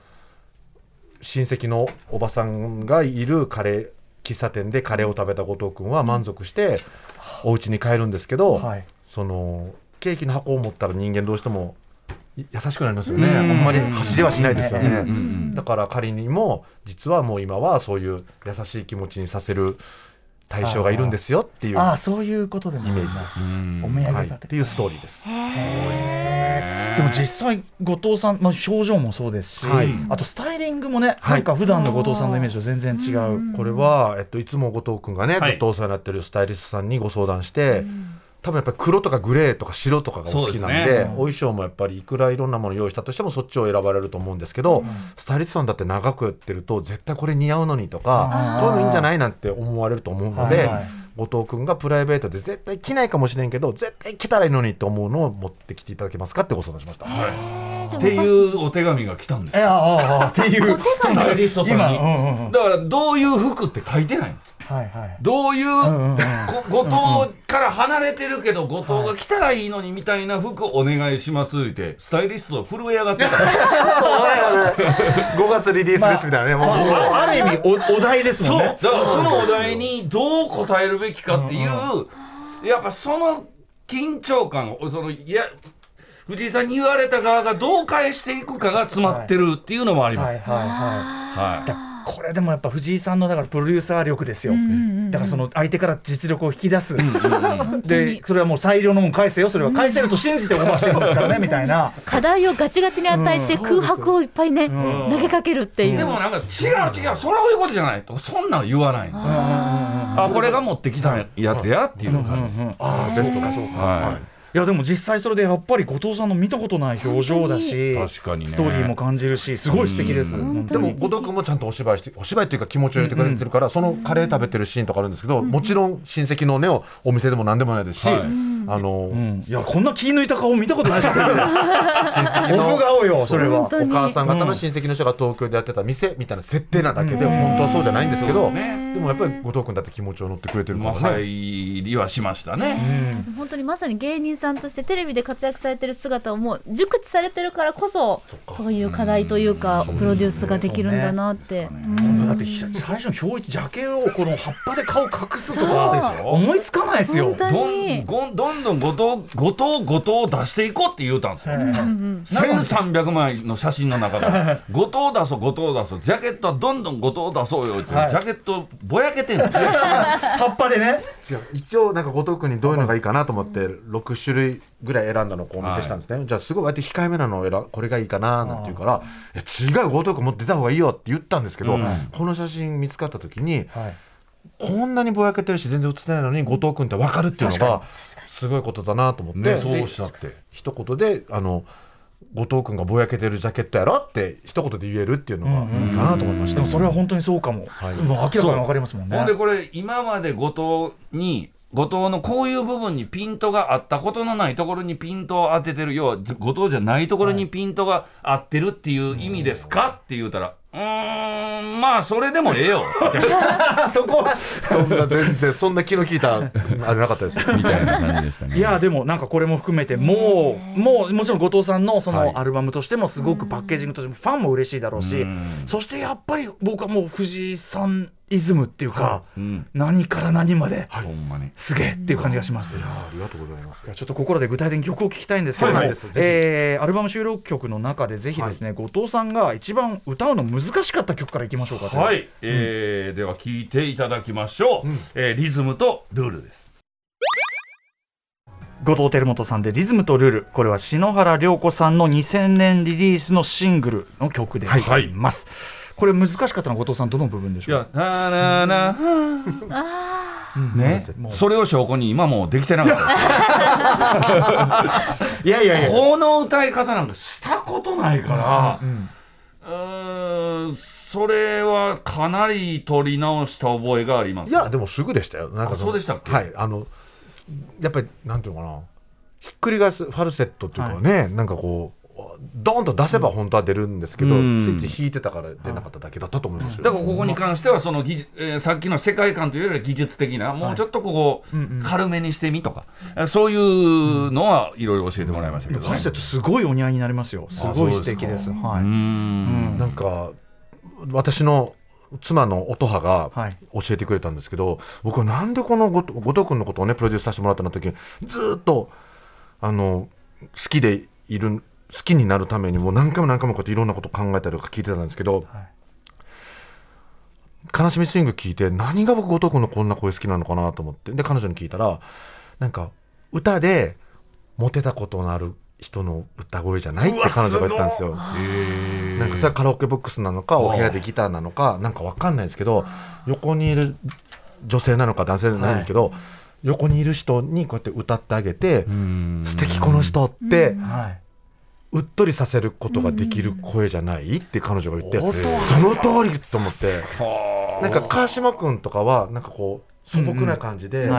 [1.22, 3.90] 親戚のおばさんがいるカレー
[4.24, 6.80] 喫茶店でカレーを食べた後藤君は満足して
[7.44, 8.86] お家に帰るんですけど、はい。
[9.06, 11.76] そのケーキの箱を持ったら人間どうしても
[12.38, 13.38] い優しくなりますよね、うん。
[13.38, 19.78] あんまり走りはしないですよね、だから仮にも実はもう今はそういう優しい気持ちにさせる
[20.50, 23.40] 対象がいるんですよっていうああそういうことでもイメージです。
[23.40, 23.82] うん。
[23.86, 25.26] お土産はい、がっていうストーリーです。
[25.26, 29.90] でも実際後藤さんの表情もそうですし、はい。
[30.10, 31.38] あとスタイリングもね、はい。
[31.38, 35.52] なんか普段の後藤さんのイメージと全然違う、これは、えっと、いつも後藤君がね、はい。
[35.52, 37.84] ずっとお世話になってるスタイリストさんにご相談して、
[38.50, 41.12] 多分やっぱり黒とかグレーとか白とかがお好きなんでね。
[41.14, 44.84] お衣装もやっぱりいくらいろんなもの用意したとしてもそっちを選ばれると思うんですけど、
[45.16, 50.90] スタイリストさんだって長くやってると絶対これ似合うのにとかこういうのいいんじゃないなんて思われると思うので、はいはい。
[51.16, 57.06] 後藤君がプライベートで絶対着ないかもしれんけど絶対着たらいいのにと思うのを持ってきていただけますかってご相談しました。
[57.98, 62.52] っていうお手紙が来たんですえああああっていうスタイリストさんに、今うんうんうん。
[62.52, 65.18] だからどういう服って書いてないんですはいはい。
[65.20, 66.18] どういう、んうんうん。
[66.72, 73.32] こ後藤から離れてるけど後藤が来たらいいのにみたいな服お願いしますってスタイリスト震え上がってた。
[75.38, 76.68] 5月リリースですみたいなね、もう。
[76.68, 78.78] あある意味おお題ですそうもんね。
[78.80, 81.70] だからそのお題にどう答えるべきかっていう、
[82.68, 83.46] やっぱその
[83.88, 85.44] 緊張感をそのいや
[86.28, 90.34] 藤井さんに言われた側がどう返していくかが詰まってるっていうのもあります。
[90.34, 91.58] はいはいはい。
[91.58, 91.68] はい。
[91.68, 96.96] だこれでもやっぱ藤井さんのだからプロデューサー力ですよ、んうんうんだからその相手から実力を引き出す、
[97.84, 99.50] でそれはもう裁量のもん返せよ。
[99.50, 101.92] それは返せると信じてオファーしてるんですからねみたいな。
[102.06, 104.72] 課題をガチガチに与えて空白をいっぱいね、ん。
[105.10, 106.44] 投げかけるっていう、でもなんか違う
[106.96, 107.60] 違うそういう。
[107.60, 109.32] ことじゃないとそんなん言わないんですよ。
[109.32, 112.34] あこれが持ってきたやつやっていうのが、
[112.80, 118.52] ああそうかそうか、はいいやでも実際それでやっぱり後藤さんの見たことない表情だし確かにね。
[118.52, 119.88] ストーリーも感じるしすごい。
[119.88, 129.44] 素敵です、でも後藤君もちゃんとお芝居してお芝居っていうか気持ちを入れてくれてるから、そのカレー食べてるシーンとかあるんですけど、もちろん親戚のねおお店でも何でもないですし、はいあの、うん。
[129.48, 131.24] いやこんな気抜いた顔見たことないですよ。
[131.24, 131.34] 親
[132.26, 133.62] 戚オのフ顔よそれは。
[133.62, 138.94] お母さん方の親戚の人が東京でやってた店みたいな設定なだけで、本当はそうじゃないんですけど、ね。
[138.94, 141.24] でもやっぱり後藤君だって気持ちを乗ってくれてるかまあらね。
[141.24, 143.24] 入りはしましたね。
[143.38, 148.22] 本当にまさに芸人さんとしてテレビで活躍されてる姿をもう熟知されてるからこそ
[148.56, 156.32] そういう課題というかプロデュースができるんだなって、うんだってひ最初の表一ジャケをこの葉っぱで顔隠すとかでしょ？
[156.32, 157.36] 思いつかないですよ。
[157.38, 157.38] 本。
[157.38, 158.00] 当どに。
[158.00, 161.56] んどんどんどん後藤後藤後藤を出していこうって言うたんですよ。
[161.56, 164.28] 1300枚の写真の中で
[164.72, 168.10] 後藤出そう後藤出そうジャケットはどんどん後藤出そうよって、はい。
[168.10, 169.60] ジャケットぼやけてんですよ。
[169.60, 171.00] 葉っぱでね。
[171.54, 179.02] 一応なんか後藤君にどういうのがいいかなと思って6種類ぐらい選んだのをこうお見せしたんですね、じゃあすごいああやって控えめなのを選これがいいかななんて言うから
[179.36, 181.86] 「え違う後藤君もっと出た方がいいよ」って言ったんですけど、うん
[182.20, 183.96] この写真見つかった時にはい。
[184.58, 187.82] こんなにぼやけてるし全然映ってないのに後藤君って分かるっていうのが
[188.26, 190.36] すごいことだなと思って、そうおっしゃって。
[190.50, 191.66] 一言であの
[192.34, 197.66] 後藤君がぼやけてるジャケットやろって一言で言えるっていうのがいいかなと思いました、でもそれは本当にそうかも。
[197.68, 197.96] はい。
[197.96, 199.18] もう明らかにわかりますもんね。
[199.18, 210.00] ほんでこれ今まで後藤に後藤のこういう部分にピントがあったことのないところにピントを当ててる要は後藤じゃないところにピントが合ってるっていう意味ですか？
[210.04, 212.84] って言うたらうーんまあそれでもええよ。
[213.92, 214.24] そこ。
[214.24, 214.36] は。
[214.38, 216.42] そんな全然そんな気の利いたあ
[216.94, 217.40] れなかったです。
[217.56, 218.58] みたいな感じでしたね。
[218.58, 229.68] いやでもなんかこれも含めてもうもうもちろん後藤さんのそはいのアルバムとしてもすごくパッケージングとしてもファンも嬉しいだろうしうんそしてやっぱり僕はもう藤井さんイズムっていうかうん。
[229.74, 231.52] 何から何までほんまに。
[231.56, 232.76] すげえっていう感じがします。
[232.78, 233.84] ありがとうございます。
[233.86, 236.08] いやちょっとここらで具体的に曲を聴きたいんですけども、そうなんです。
[236.08, 236.20] ぜひ。
[236.22, 246.70] えーアルバム収録曲の中でぜひですね、後藤さんが一番歌うの難しかった曲からいきましょうかとはい、えーでは聞いていただきましょう、えーリズムとルールです。
[248.84, 255.48] 後藤輝元さんで「リズムとルール」これは篠原涼子さんの2000年リリースのシングルの曲でございます、
[256.00, 257.80] これ難しかったのは後藤さんどの部分でしょう？
[257.94, 258.96] いやななな
[260.76, 261.06] ね。
[261.18, 262.96] もうそれを証拠に今もうできてなかっ
[265.16, 265.16] た。
[265.48, 265.90] いやいやいや。
[265.92, 269.10] この歌い方なんかしたことないから、うん
[269.62, 274.52] うーんそれはかなり取り直した覚えがあります。
[274.52, 275.50] いやでもすぐでしたよ。
[275.50, 276.32] なんかあそうでしたっけ？
[276.32, 276.52] はい。
[276.56, 276.88] あの
[277.80, 278.80] やっぱりなんていうのかな。
[279.40, 281.99] ひっくり返すファルセットっていうかね、なんかこう
[282.56, 284.60] ドーンと出せば本当は出るんですけど、うん。
[284.62, 291.43] ついつい弾いてたから出なかっただけだったと思いますよ、だからここに関してはその技術、えーさっきの世界観というよりは技術的なもうちょっとここ
[291.84, 295.86] 軽めにしてみとか、えーそういうのはいろいろ教えてもらいましたけど、ね。
[295.86, 297.47] ファルセットすごいお似合いになりますよ。
[297.52, 298.49] すごい素敵です。
[298.49, 299.78] うはい、ん。
[299.78, 300.32] なんか
[301.12, 301.73] 私の
[302.21, 303.58] 妻の音羽がはい。
[303.73, 307.93] 教えてくれたんですけど、僕はなんでこの後後藤君のことをねプロデュースさせてもらったの時に
[308.25, 308.89] ずーっと
[309.62, 310.08] あの
[310.41, 311.62] 好きでいる
[311.93, 315.45] 好きになるためにもう何回も何回もこうやっていろんなこと考えたりとか聞いてたんですけど、
[317.78, 321.12] 悲しみスイング聞いて何が僕後藤君のこんな声好きなのかなと思って。
[321.12, 321.99] で彼女に聞いたら
[322.60, 322.91] なんか
[323.32, 323.97] 歌で
[324.58, 328.15] モテたことのある人の歌声じゃないって彼女が言ったんですよ。
[328.15, 332.86] なんかそれはカラオケボックスなのかお部屋でギターなのかなんかわかんないですけど
[333.25, 333.95] 横にいる
[334.67, 336.13] 女性なのか男性なのかけど、
[336.63, 338.86] 横にいる人にこうやって歌ってあげて
[339.45, 341.21] 「素敵この人」ってはい。
[341.91, 346.88] うっとりさせることができる声じゃないって彼女が言ってその通りと思って。
[347.23, 347.49] はあ
[347.82, 351.10] なんか川島君とかはなんかこう素朴な感じで。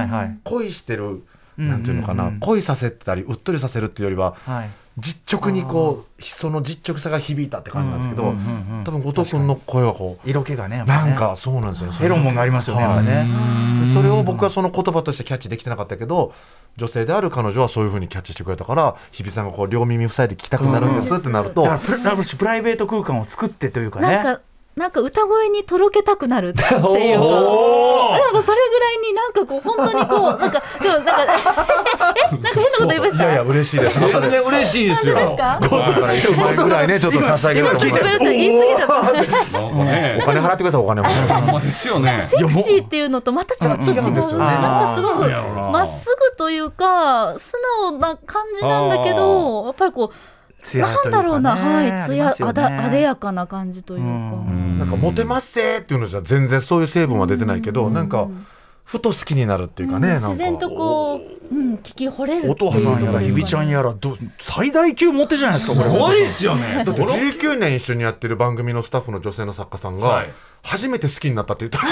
[0.44, 1.24] 恋してる
[1.58, 1.68] うん。
[1.68, 4.70] なんていうのかな、恋させたりうっとりさせるっていうよりははい。
[4.98, 8.34] 実直にこうその実直さが響いたって感じなんですけど、
[8.84, 10.84] 多分後藤君の声はこ色気がね。
[10.84, 13.26] なんかそうなんですよねフェロモンがありますよね。
[13.94, 16.34] それを僕はその言葉としてキャッチできてなかったけど
[16.76, 21.68] 女性である彼女はそういうふうにキャッチしてくれたから日比さんがこう両耳塞いで聞きたくなるんですってなると、プ
[22.04, 24.06] ラプライベート空間を作ってというかね。
[24.06, 24.36] なん。
[24.36, 24.42] か
[24.80, 26.78] なんか歌声にとろけたくなるっていうか。
[26.80, 33.24] でもそれぐらいになんかこう本当にこう なんかでもなんかえなんか変なこと言いました？
[33.24, 34.00] いやいや嬉しいです。
[34.00, 35.14] 全然嬉しいですよ。
[35.16, 35.58] ですか？
[35.60, 36.88] だから1万円ぐらい。
[36.88, 38.94] ねちょっと差し上げると思います言い過ぎちゃった。
[39.60, 41.08] お、金払ってくださいお金も。
[41.08, 42.22] ほんまですよね。
[42.24, 44.00] セクシーっていうのとまたちょっと違う。
[44.00, 44.38] うんうん。
[44.38, 45.28] なんかすごく
[45.72, 50.14] まっすぐというか素直な感じなんだけど、やっぱりこう
[50.74, 54.06] なんだろうな、はい、あつやあだあでやかな感じというか。
[54.06, 54.08] う
[54.50, 54.78] ん。
[54.78, 58.28] なんかモテますせーっていうのじゃ全然そういう成分は出てないけど、なんか
[58.84, 60.28] ふと好きになるっていうかね、なんか。
[60.28, 61.20] 自然とこ
[61.50, 65.90] う、うん、聞き惚れる音羽さんやらひびちゃんやらど最大級モテじゃないですかこれ。
[65.90, 66.84] すごいですよね。
[66.84, 70.32] だって19年一緒にやってる番組のスタッフの女性の作家さんが、はい。
[70.62, 71.88] 初めて好きになったって言った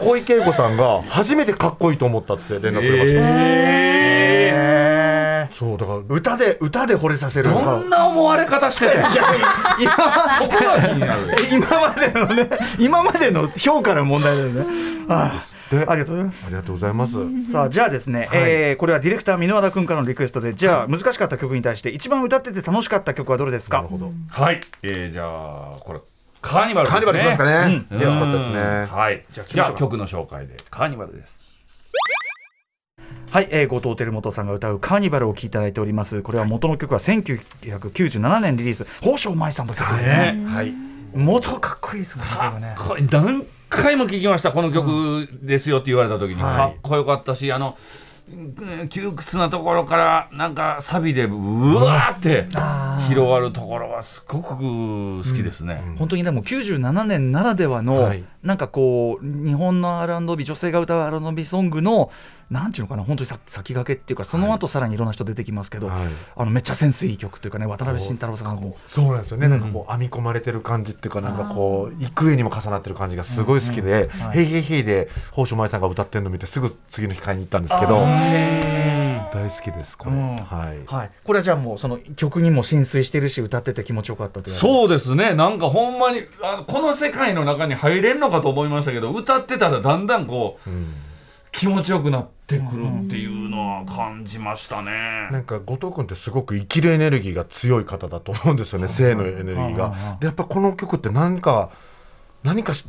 [0.00, 3.20] 小池栄子さんが初めてかっこいいと思ったって連絡くれました、
[5.58, 8.94] そうだから歌で歌で惚れさせるどんな思われ方してて。
[9.80, 11.34] 今まそこが気になる。
[11.50, 14.64] 今までのね今までの評価の問題だよね
[15.08, 16.46] あでありがとうございます。
[16.46, 17.50] ありがとうございます。
[17.50, 23.82] さあじゃあですね、えーこれはディレクター箕輪田君からのリクエストでじゃあ難しかった曲に対して一番歌ってて楽しかった曲はどれですか？
[23.82, 26.00] はい、えー、じゃあこれ
[26.40, 27.04] カーニバルですね。
[27.04, 28.00] カーニバルいきますかね、うん。
[28.00, 28.60] よかったですね。
[28.86, 29.24] はい。
[29.32, 30.56] じゃあじゃあ曲の紹介で。
[30.70, 31.47] カーニバルです。
[33.30, 36.22] はい、えー、後藤輝元さんが歌う「カーニバル」を聴いていただいております。
[36.22, 38.86] これは元の曲は1997年リリース。
[39.00, 40.32] 宝生舞さんの曲ですね。
[40.32, 40.72] ねはい。
[41.14, 43.08] 元かっこいいですもんねかっこいい。
[43.10, 46.42] 何回も聞きましたこの曲ですよって言われた時に。
[46.42, 46.54] はい。
[46.54, 47.76] かっこよかったし、あの
[48.30, 52.46] うん窮屈なところからなんかサビでうわーって
[53.08, 55.82] 広がるところはすごく好きですね。
[55.98, 62.10] 本当にでも97年ならではの、はいなんかこう日本の R&B 女性が歌う R&B ソングの
[62.50, 66.08] なんていうのかな本当にさ先駆けっていうかその後さらにいろんな人出てきますけど、はい。
[66.36, 74.38] あのめっちゃセンスいい曲というかね渡辺慎太郎さんがもそうなんですよね、なんかこう編み込まれてる感じっていうかなんかこう幾重にも重なってる感じがすごい好きで「はい。
[74.38, 74.46] へい。
[74.46, 77.96] へいへい」で宝生舞さんが歌ってるの見てすぐ次の日買いに行ったんですけど
[79.32, 80.36] 大好きですこれ、うん。
[80.36, 84.54] はい、はい、これはじゃあもうその曲にも浸水してるし歌ってて気持ちよかったという。
[84.54, 85.34] そうですね。
[85.34, 90.70] なんかほんまにあのこの世界の中に入れんのかと思いましたけど歌ってたらだんだんこう、
[91.52, 95.28] 気持ちよくなってくるっていうのは感じましたね。
[95.30, 98.88] なんか後藤君ってすごく生きるエネルギーが強い方だと思うんですよね。
[98.88, 100.16] 性のエネルギーうんが。
[100.20, 101.70] でやっぱこの曲って何か
[102.42, 102.84] 何かし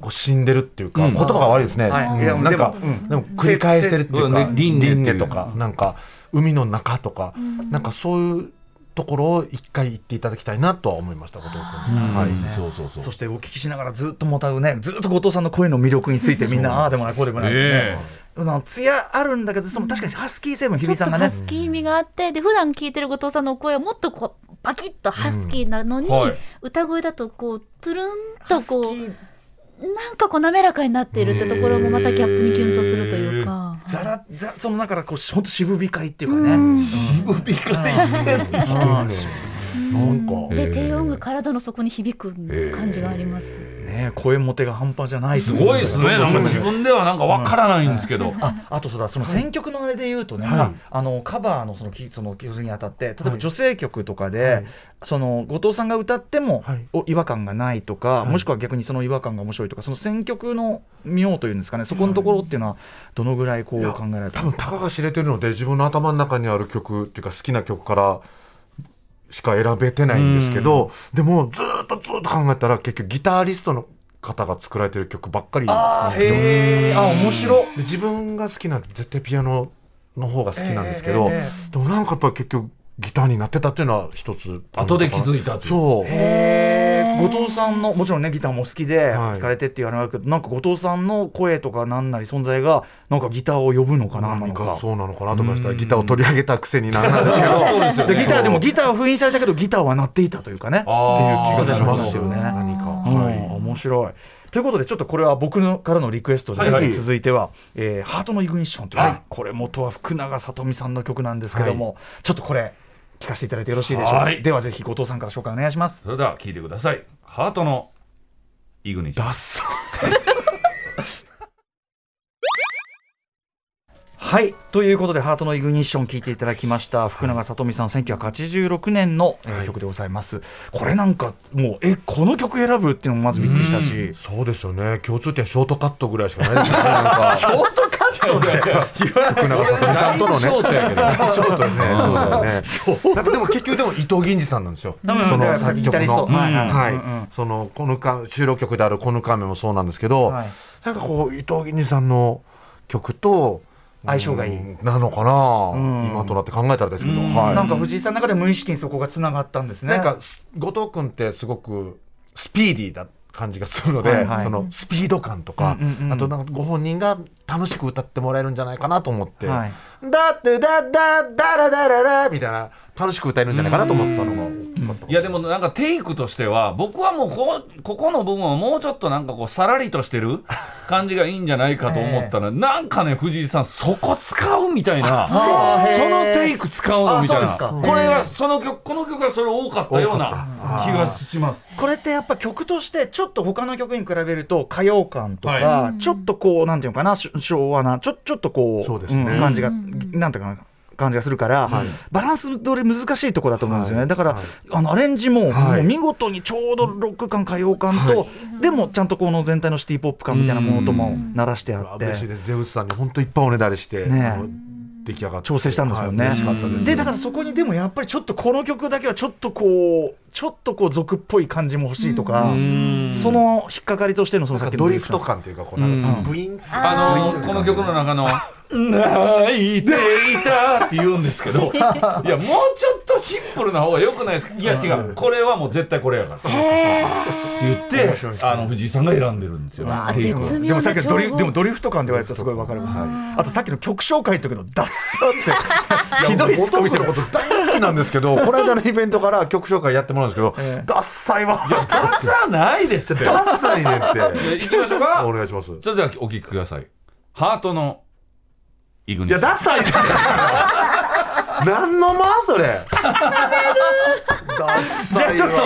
[0.00, 1.14] こう死んでるっていうか、うん。
[1.14, 2.24] 言葉が悪いですね、はい。
[2.24, 2.74] なんか
[3.08, 5.96] でも繰り返してるっていうか輪廻とかなんか
[6.32, 7.34] 海の中とか、
[7.70, 8.52] なんかそういう
[8.94, 12.14] ところを一回言っていただきたいなとは思いました後藤君、うん。
[12.14, 12.54] はい。
[12.54, 13.02] そうそうそう。
[13.02, 17.90] そしてお聞きしながらずっともたうねずっと後藤さんの声の魅力についてみんなああでもないこうでもない、えね。
[17.90, 18.02] なん
[18.34, 21.24] か艶あるんだけどその確かにハスキー成分日比さんがね。
[21.24, 26.14] ハスキー味があってで普段聞いてる後藤さんの声はもっとこうバキッとハスキーなのに、うん。
[26.14, 26.38] はい。
[26.62, 28.08] 歌声だとこうトゥルン
[28.48, 33.76] とこうなんかこう滑らかになっているってところもまたギャップにキュンとするというか。
[33.86, 38.40] ざらざその中からこう本当渋光っていうかね、渋光してる。
[38.66, 39.04] してる。
[39.06, 39.51] ね
[39.92, 42.34] なんか、えーで低音が体の底に響く
[42.74, 43.58] 感じがあります。
[43.58, 46.18] ね声もてが半端じゃないすごいですね。
[46.18, 50.58] なんか自分ではなんかわからないんですけど、ああとそうだその選曲のあれで言うとね、はい。
[50.60, 53.40] ああのカバーのそのきその曲にあたって例えばはい。
[53.40, 54.64] 女性曲とかで、はい。
[55.02, 56.86] その後藤さんが歌っても、はい。
[56.92, 58.28] お違和感がないとか、はい。
[58.28, 62.76] もしくは逆にその違和感が面白いとかその選曲の妙というんですかねそこのところっていうのは
[63.14, 64.64] どのぐらいこう考えられて多ますか？
[64.64, 68.20] 分たかが知れてるので自分の頭の中にある曲っていうか好きな曲から
[69.32, 73.86] しか選べてないんですけど、でもずーっとずーっと考えたら結局ギタリストの
[74.20, 77.00] 方が作られてる曲ばっかりなんですよ。
[77.00, 79.72] あ面白で自分が好きなの絶対ピアノ
[80.16, 85.70] の方が好きなんですけど、えでもなんかやっぱり結局ギターになってたっていうのは一つ後で気づいたっていう。
[85.70, 86.04] そう。
[86.06, 89.14] へ後藤さんのもちろんねギターも好きではい。
[89.32, 94.76] 弾かれてって言われるけど、なんか後藤さんの声とかなんなり存在がなんかギターを呼ぶのかなな何のかか。
[94.76, 97.58] そうなのかなと思いましたギターを取り上げたくせになんなんですけど。
[97.66, 98.14] そうですよね。
[98.14, 100.78] でギターでもギターは封印されたけどギターは鳴っていたというかね。
[100.80, 102.36] っていう気がしますよね。
[102.36, 103.38] 何か、うんはい。
[103.38, 104.12] 面白い。
[104.50, 106.92] ということでちょっとこれは僕のからのリクエストで、はいはい。
[106.92, 109.22] 続いては、えーハートのイグニッション」という、はい。
[109.28, 112.74] これ元は福永さとみさんの曲なんですけども、ちょっとこれ
[113.22, 114.42] 聞かせていただいてよろしいでしょうか、はい。
[114.42, 116.02] ではぜひ後藤さんから紹介お願いします。
[116.02, 117.02] それでは聞いてください。
[117.22, 117.90] ハートの
[118.82, 119.62] イグニッションダッサ
[124.32, 124.54] はい。
[124.70, 127.10] ということでハートのイグニッション聞いていただきました。
[127.10, 130.40] 福永さとみさん1986年の、え曲でございます。
[130.70, 134.14] これなんかもうえこの曲選ぶっていうのもまずびっくりしたし。
[134.14, 135.00] そうですよね。
[135.00, 136.84] 共通点ショートカットぐらいしかないですよね。
[137.36, 138.56] ショートカットで？
[138.56, 140.40] 福永さとみさんとのね。
[140.40, 141.02] ショートやけど。
[141.26, 141.92] ショートね。
[141.98, 143.14] そうだよね。
[143.14, 144.96] なんかでも結局でも伊藤銀次さんなんですよ。
[145.04, 146.24] うんその作曲の。
[146.24, 146.70] はいはい。
[146.70, 146.92] はい。
[146.92, 150.46] うんうんそのこのか収録曲である「このカメ」もそうなんですけど、はい。
[150.86, 152.40] なんかこう伊藤銀次さんの
[152.88, 153.60] 曲と
[154.04, 154.56] 相性がいい。
[154.56, 154.78] うん。
[154.82, 156.06] なのかな、ん。
[156.06, 159.94] 今となって考えたらですけど、はい、なんか藤井さんの中で無意識にそこがつながったんですね。
[159.96, 162.00] なんかす後藤君ってすごく
[162.34, 164.44] スピーディーな感じがするので、はいはい。
[164.44, 166.12] そのスピード感とか、うんうんうん。
[166.12, 167.18] あとなんかご本人が
[167.52, 169.72] 楽しく歌ってもらえるんじゃないかなと思って「はい。
[170.10, 174.42] だってだだだらだらら」みたいな楽しく歌えるんじゃないかなと思ったのが。
[174.42, 175.06] 大きかった。
[175.06, 180.44] いやでもなんかテイクとしては僕はもうこここの部分はもうちょっとなんかこうさらりとしてる
[180.88, 185.26] 感じがいいんじゃないかと思ったら、なんかね藤井さんそこ使うみたいな。
[185.26, 185.34] そ
[186.08, 187.46] のテイク使うのみたいな。
[187.46, 191.68] あそうですこれはその曲この曲はそれ多かったような気がします。
[191.76, 199.36] これってやっぱ曲としてちょっと他の曲に比べると歌謡感とか、はちょっとこうなんていうのかなし昭和なちょちょっとこうそうですね。
[199.36, 200.32] ん感じが、なん。
[200.32, 200.58] ていうかな
[200.96, 201.86] 感じがするから、はい。
[202.10, 204.08] バランス取り難しいところだと思うんですよね、はい。
[204.08, 204.44] だから、はい。
[204.70, 205.76] あのアレンジも,、はい。
[205.78, 208.26] もう見事にちょうどロック感歌謡感と、
[208.60, 212.04] でもちゃんとこの全体のシティ・ポップ感みたいなものとも鳴らしてあって。
[212.04, 212.46] 嬉しいです。
[212.46, 214.38] ゼウスさんに本当いっぱいおねだりして、ね
[215.04, 215.48] 出来上がって。
[215.48, 216.84] 調整したんですよね、はい嬉しかったです。
[216.84, 223.10] でだからそこにでもやっぱりちょっとこの曲だけはちょっとこうちょっとこう俗っぽい感じも欲しいとか、うん。
[223.12, 228.28] その引っかかりとしてのそのなんかさっきのドリフト感というかこうなんかブイン、あのこの曲の中の
[228.72, 234.54] 「泣いていた」って言うんですけど いやもうちょっとシンプルな方がよくないですか？
[234.56, 234.64] い。
[234.64, 235.14] や違う。
[235.14, 236.48] これはもう絶対これやからって
[237.62, 245.30] 言ってあの藤井さんが選んでるんですよわあテイクを絶妙でもさっきのドリでもドリフト感で言われるとすごいわかる、あとさっきの曲紹介の時のダッサっ
[246.24, 250.82] て ひどいツッコミしてること大好きなんですけどこの間のイベントから曲紹介やってもらうんですけど、ええ。
[250.86, 251.66] ダッサいわ。
[251.88, 253.24] ダサないですって。
[253.24, 254.18] ダッサいねんって。
[254.60, 255.24] 行きましょうか。
[255.26, 255.70] お願いします。
[255.80, 256.86] それではお聞きください。
[257.32, 258.01] ハートの
[259.06, 259.80] イグニいやダッサい。
[259.80, 259.86] ね
[261.64, 262.80] 何の間それ。
[262.90, 265.56] じゃあちょっと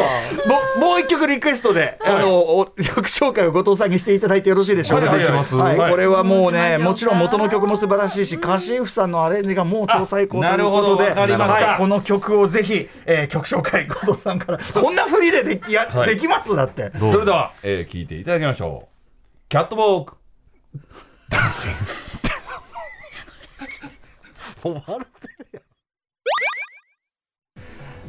[0.48, 5.44] ももう一曲リクエストで、あのお曲紹介を後藤さんにしていただいてよろしいでしょうか、はいはいはい。
[5.54, 5.78] はい。
[5.78, 5.90] はい。
[5.90, 11.12] これはもうねもちろん元の曲も素晴らしいしカシフさんのアレンジがもう超最高ということで。
[11.12, 11.42] あなるほど。
[11.42, 11.66] わかりました。
[11.68, 16.10] はい、この曲をぜひ、えー曲紹介後藤さんからこんな振りでできや、はい。
[16.14, 16.54] できます？
[16.54, 16.92] だって。
[16.98, 18.88] それでは、えー聞いていただきましょう。
[19.48, 20.16] キャットウォーク
[24.64, 25.65] 笑ってるやん。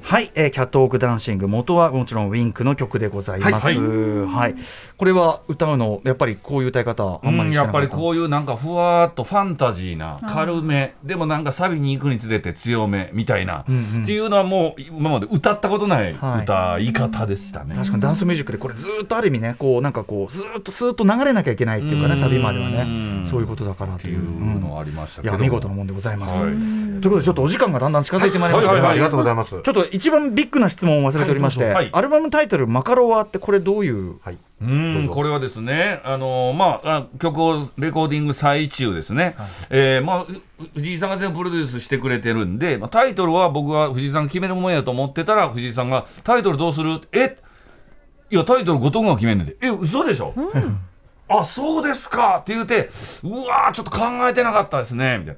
[0.07, 3.77] はい、えーキャットウォークダンシング元はもちろんウィンクの曲でございます。
[3.77, 4.55] はい、
[4.95, 10.95] これは歌うのやっぱりこういう歌い方あんまうんやっぱりこういうなんかふわーっとファンタジーな軽め。
[11.03, 14.03] でもなんかサビに行くにつれて強めみたいな、んうん。
[14.03, 16.43] っていうのはもう今まで歌ったことないはい。
[16.43, 17.75] 歌い方でしたね。
[17.75, 22.17] 確かにダンスミュージックでこれずーっとある意味ねこうなんかこうずーっとスーッと流れなきゃいけないっていうかねうん。
[22.17, 23.25] サビまではね。
[23.25, 24.59] そういうことだからっっていていうう。
[24.61, 25.37] のはありましたいけど。
[25.37, 26.41] もや見事なもんでございます。
[26.41, 26.51] はい。
[26.53, 28.81] ということでちょっとお時間がだんだん近づいてまいりました、はい。
[28.81, 28.89] はい。
[28.89, 28.91] はい。
[28.93, 29.49] ありがとうございます。
[29.49, 34.19] ちょっと一番ビッグな質問を忘れておりまして、はいアルバムタイトル「マカロワ」ってこれどういう？
[34.21, 34.37] はい。
[34.59, 39.35] うんこれはですね、あのまあ、あ曲をレコーディング最中ですね、
[39.69, 40.41] えーまあ、ふ
[40.73, 46.99] 藤井さんが全部プロデュースしてくれてるんで、まあ、タイトルは僕は藤井さんが決めるもんやと思ってたら、藤井さんが、タイトルどうする？
[47.11, 47.37] え？
[48.31, 50.33] いや、タイトル後藤君が決めんねんで、え、嘘でしょ、
[51.29, 52.89] あそうですかって言うて、
[53.23, 55.37] うわー、ちょっと考えてなかったですね、みたい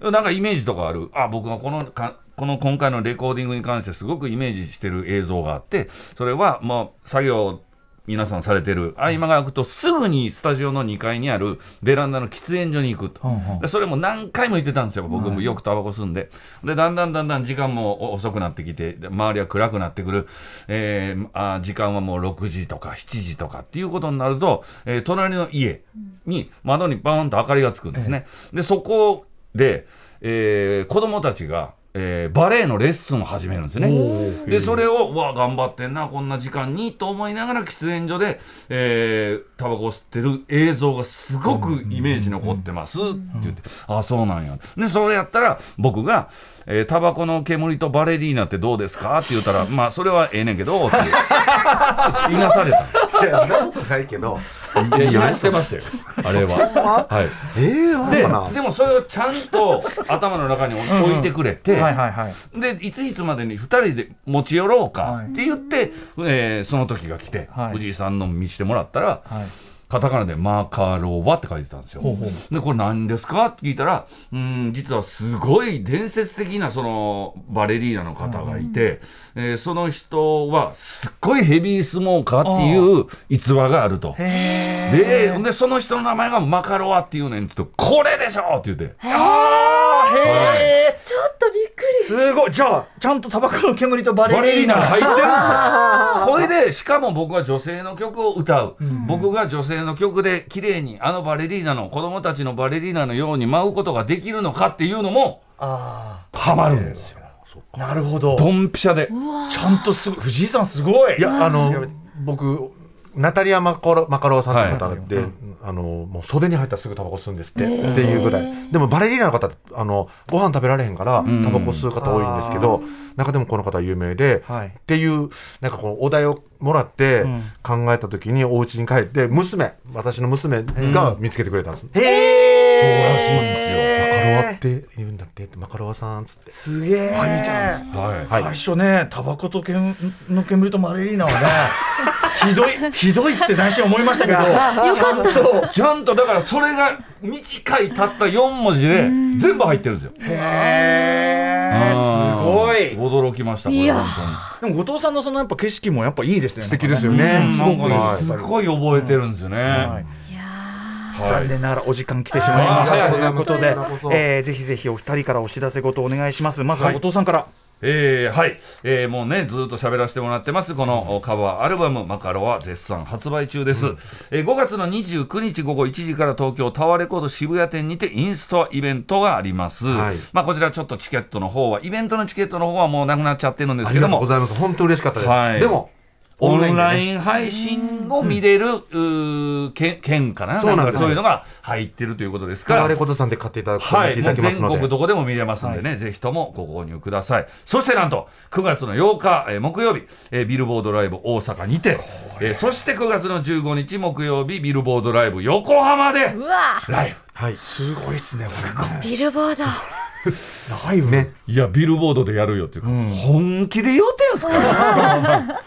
[0.00, 0.10] な。
[0.10, 7.60] なんかイメージとかある、あ僕がこのかこの今回のレコーディングに関してすごくイメージしてる映像があって、それはもう作業、
[8.06, 8.94] 皆さんされてる。
[8.98, 13.60] 合間が空くとすぐにスタジオの2階にあるベランダの喫煙所に行くと、うんうん。
[13.60, 15.08] でそれも何回も言ってたんですよ。
[15.08, 16.28] 僕もよくタバコ吸んで。
[16.62, 20.28] でだんだんだんだん時間も遅くなってきてで周りは暗くなってくる、
[20.68, 25.82] えーあ時間はもう6時とか7時とかっていうことになると、えー隣の家
[26.26, 29.24] に窓にバーンと明かりがつくんですね、でそこ
[29.54, 29.86] で、
[30.20, 34.30] えー子供たちがえーバレエのレッスンを始めるんですよね。
[34.46, 44.58] でそれをうわ頑張ってんなこんな時間にと思いながら喫煙所で、えータバコを吸ってる映像がすごくイメージ残ってますって言って、あそうなんや。
[44.76, 46.28] でそれやったら僕が
[46.66, 50.96] 「えータバコの煙とバレリーナってどうですか?」って言ったら「まあそれはええねんけど」って
[52.28, 52.84] 言いなされた。
[53.24, 54.38] いやそんなことないけど。
[54.74, 55.82] いやいやしてましたよ。
[56.24, 57.06] あれは。
[57.08, 57.26] はい。
[57.56, 62.60] ええー、ででもそれをちゃんと頭の中に置いてくれて、はいはいはい。
[62.60, 67.72] でいついつまでに2人で持ち寄ろうはいかって言って、えーその時が来て、はい。
[67.72, 72.02] 藤井さんの見してもらったら、はいカタカナで「マカロワ」って書いてたんですよ。
[72.02, 72.54] ほうほう。
[72.54, 73.46] でこれ何ですか？
[73.46, 79.00] って聞いたらうん実はすごい伝説的なそのバレリーナの方がいて、
[79.36, 84.16] えーその人はすっごいヘビースモーカーっていう逸話があると。
[84.18, 88.56] へででその人の名前がマカロワっていうねんって言うとこれでしょ！
[88.58, 88.96] って言って。
[89.02, 92.04] あーへえちょっとびっくり。
[92.06, 92.50] すごい。
[92.52, 96.26] じゃあちゃんとタバコの煙とバレバレリーナ入ってるんですよ。
[96.26, 98.76] これでしかも僕は女性の曲を歌う、
[99.06, 107.20] 僕が女性の曲で綺麗にあのバレリーナの子供たちのバレリーナのように舞うことができるのかっていうのもハマるんですよ。
[107.76, 109.08] なるほどドンピシャで。
[109.50, 111.72] ちゃんとすごい藤井さんすごいいやあの
[112.24, 112.72] 僕
[113.16, 115.24] ナタリア・マカロマカロワさんって方で、
[115.62, 118.72] あのもう袖に入ったらすぐタバコ吸うんですって、っていうぐらい。
[118.72, 122.82] でもバレリーナの方あのご飯食べられへんからタバコ吸う方多いんですけど、
[123.16, 124.68] 中でもこの方は有名で、はい。
[124.68, 127.42] っていうなんかこのお題をもらってん。
[127.62, 134.03] 考えた時にお家に帰って娘私の娘が見つけてくれたんです、へえそうらしいんですマ
[134.34, 136.50] カロワって言うんだってマカロワさんっつって。
[136.50, 137.14] すげえ。
[137.14, 137.98] あいいじゃんっつって。
[137.98, 138.18] はい。
[138.18, 138.28] はい。
[138.28, 139.94] 最初ねタバコと煙
[140.28, 141.46] の煙とバレリーナはね
[142.48, 144.38] ひどいひどいって内心思いましたけど
[144.92, 150.12] ちゃんとちゃんとだからそれが短いたった4文字で全部入ってるんですよ。
[150.20, 152.00] へえす
[152.44, 152.96] ごい。
[152.96, 153.94] 驚きましたこれいや。
[153.94, 156.64] 本でも後藤さんのそのやっぱ景色もやっぱいいですね。
[156.64, 157.88] 素敵ですよね、当に。
[157.88, 158.18] なん。
[158.18, 159.58] すごい覚えてるんですよね。
[159.58, 160.23] はい
[161.18, 163.10] 残念ながらお時間来てしまいました。
[163.10, 163.76] ということで
[164.12, 166.64] えーぜひぜひお二人からお知らせごとお願いします。
[166.64, 166.94] まずははい。
[166.94, 167.46] 後藤さんから。
[167.86, 170.74] えーはい、えーもうねずっと喋らせてもらってます。
[170.74, 173.86] このカバーアルバム「マカロ」は絶賛発売中です、
[174.30, 180.16] えー5月の29日午後1時から東京タワーレコード渋谷店にてインストアイベントがあります、はい。
[180.32, 184.54] まあこちらちょっとチケットの方はイベントのチケットの方はもうなくなっちゃってるんですありがとうけどもございます。
[184.54, 185.60] 本当嬉しかったです、はい。
[185.60, 185.90] でも
[186.40, 190.60] オンライン配信を見れる、うー券券かな？
[190.60, 192.80] そうなんですかそういうのが入ってるということですから。
[192.80, 197.46] タワレコードさんで買っていただくとはい、全国どこでも見れますんでね、ぜひともご購入ください。
[197.64, 201.98] そしてなんと、9月の8日、えー木曜日、えービルボードライブ大阪にて、
[202.40, 206.82] えーそして9月の15日木曜日、ビルボードライブ横浜でうわ。
[206.88, 207.56] ライはい。
[207.56, 208.46] すごいっすね
[209.02, 209.64] ビルボード。
[210.86, 211.10] ライブ。
[211.10, 211.32] ね。
[211.46, 211.52] ブ。
[211.52, 212.88] いや、ビルボードでやるよっていうか、
[213.26, 215.60] 本気で言うてんすか？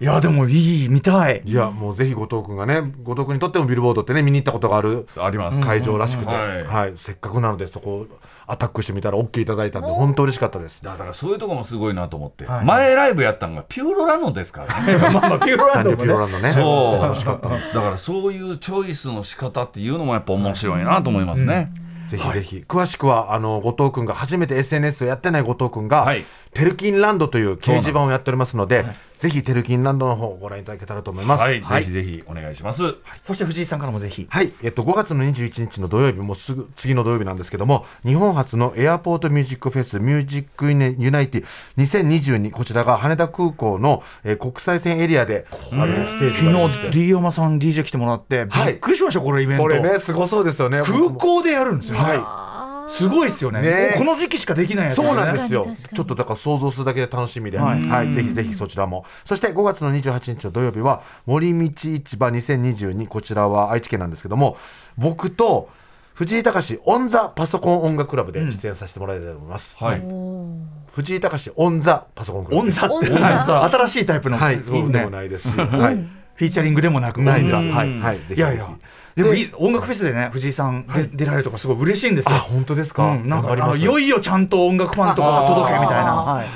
[0.00, 1.42] いやでもいい見たい。
[1.44, 5.60] いやもうぜひ後藤君がね後藤君にとってもビルボードってね見に行ったことがあるあります。
[5.60, 6.96] 会場らしくて、はい。
[6.96, 8.06] せっかくなのでそこを
[8.46, 10.82] アタックしてみたら OK いただいたんで本当嬉しかったです。
[10.82, 12.64] だからそういうとこもすごいなと思って、はい。
[12.64, 14.96] 前ライブやったんがピューロラノですからね。
[15.12, 16.02] まあまあピューロラサンドもね。
[16.02, 16.50] ピューロランドね。
[16.50, 17.02] そう。
[17.02, 17.74] 楽しかったです。
[17.74, 21.70] だからそういうチョイスの仕方っていうのもやっぱ面白いなと思いますね。
[22.10, 28.84] ぜひぜひ、詳しくはあの後藤君が初めて SNS をやってない後藤君が、はいテルキンランドという掲示板をやっておりますので
[29.20, 31.42] ぜひテルキンランドの方をご覧いただけたらと思います。
[31.42, 32.94] はい、ぜひぜひお願いします。
[33.22, 34.26] そして藤井さんからもぜひ。
[34.30, 41.44] はい、えっと、5月の21日の土曜日、もうすぐ次の土曜日なんですけども、日本初のエアポートミュージックフェス、ミュージックユナイティ
[41.76, 49.62] 2022、こちらが羽田空港の、えー国際線エリアで、あのステージ昨がありまして日 D 山さん DJ 来てもらってびはいっくりしましたこれイベント。
[49.62, 50.80] これね、すごそうですよね。
[50.82, 52.14] 空港でやるんですよは
[52.90, 53.60] すごいですよね。
[53.60, 53.94] ね。
[53.96, 54.88] この時期しかできないい。
[54.88, 55.68] やつそうなんですよ。
[55.94, 58.10] ちょっとだから想像するだけで楽しみで、ははい。
[58.10, 59.04] い、ぜひぜひそちらも。
[59.24, 64.56] そして5月の28日の土曜日は、森道市場2022、こちらは愛知県なんですけども、
[64.96, 65.68] 僕と
[66.14, 69.76] 藤井隆 on the パソコン音楽クラブで出演させてもらいたいと思います。
[69.82, 70.02] はい。
[70.92, 72.62] 藤井隆 on the パソコンクラブ。
[72.62, 72.86] on the。
[72.86, 75.50] って新しいタイプのはい、そう in でもねないです。
[75.50, 75.68] し、はい、
[76.34, 77.54] フィーチャリングでもなくないです。
[77.54, 78.00] オンザは、はいい。
[78.00, 78.40] はい、ぜひぜひ。
[78.40, 78.68] いやいや
[79.16, 83.04] でもいい音楽フェスでね藤井さんで出られるとかすごい嬉しいんですあ、よ本当ですか？
[83.06, 83.80] うんなんかあの頑張ります？
[83.80, 86.14] いよいよちゃんと音楽ファンとかが届けみたいな。
[86.14, 86.46] はい。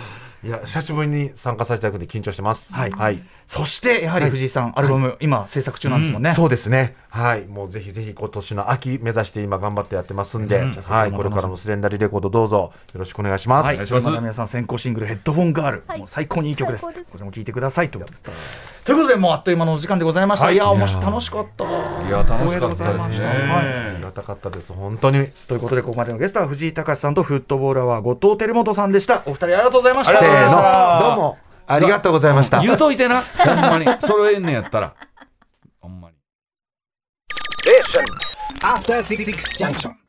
[0.46, 2.70] いや、久しぶりに参加させていただくんで緊張してます。
[2.70, 2.90] はい。
[2.90, 3.22] はい。
[3.46, 6.34] そしてやはり藤井さんアルバム今制作中なんですもんね。
[6.34, 6.96] そうですね。
[7.08, 10.72] はい、もうぜひぜひ今年の秋目指して今頑張ってやってますんで、うん。
[10.72, 12.74] はい、これからもスレンダリーレコードどうぞ。
[12.92, 13.66] よろしくお願いします。
[13.66, 14.10] はい、お願いします。
[14.10, 15.98] 皆さん先行シングル「ヘッドフォンガール」はい。
[15.98, 16.84] もう最高にいい曲です。
[16.84, 17.12] 最高です。
[17.12, 18.18] これも聴いてくださいということで
[18.84, 34.94] ということでもうあっという間のお時間でございました、はいい、や面白い楽しかったいや楽しかったです光栄でございましたねはいありがたかったです本当にということでここまでのゲストは藤井隆さんとフットボールアワー後藤照本さんでしたお二人ありがとうございましたせありがとうございましたーのどうもありがとうございました言うといてなほんまに揃えんねやったら
[35.80, 36.16] ほんまに
[38.60, 39.24] After Six
[39.58, 40.03] Junction.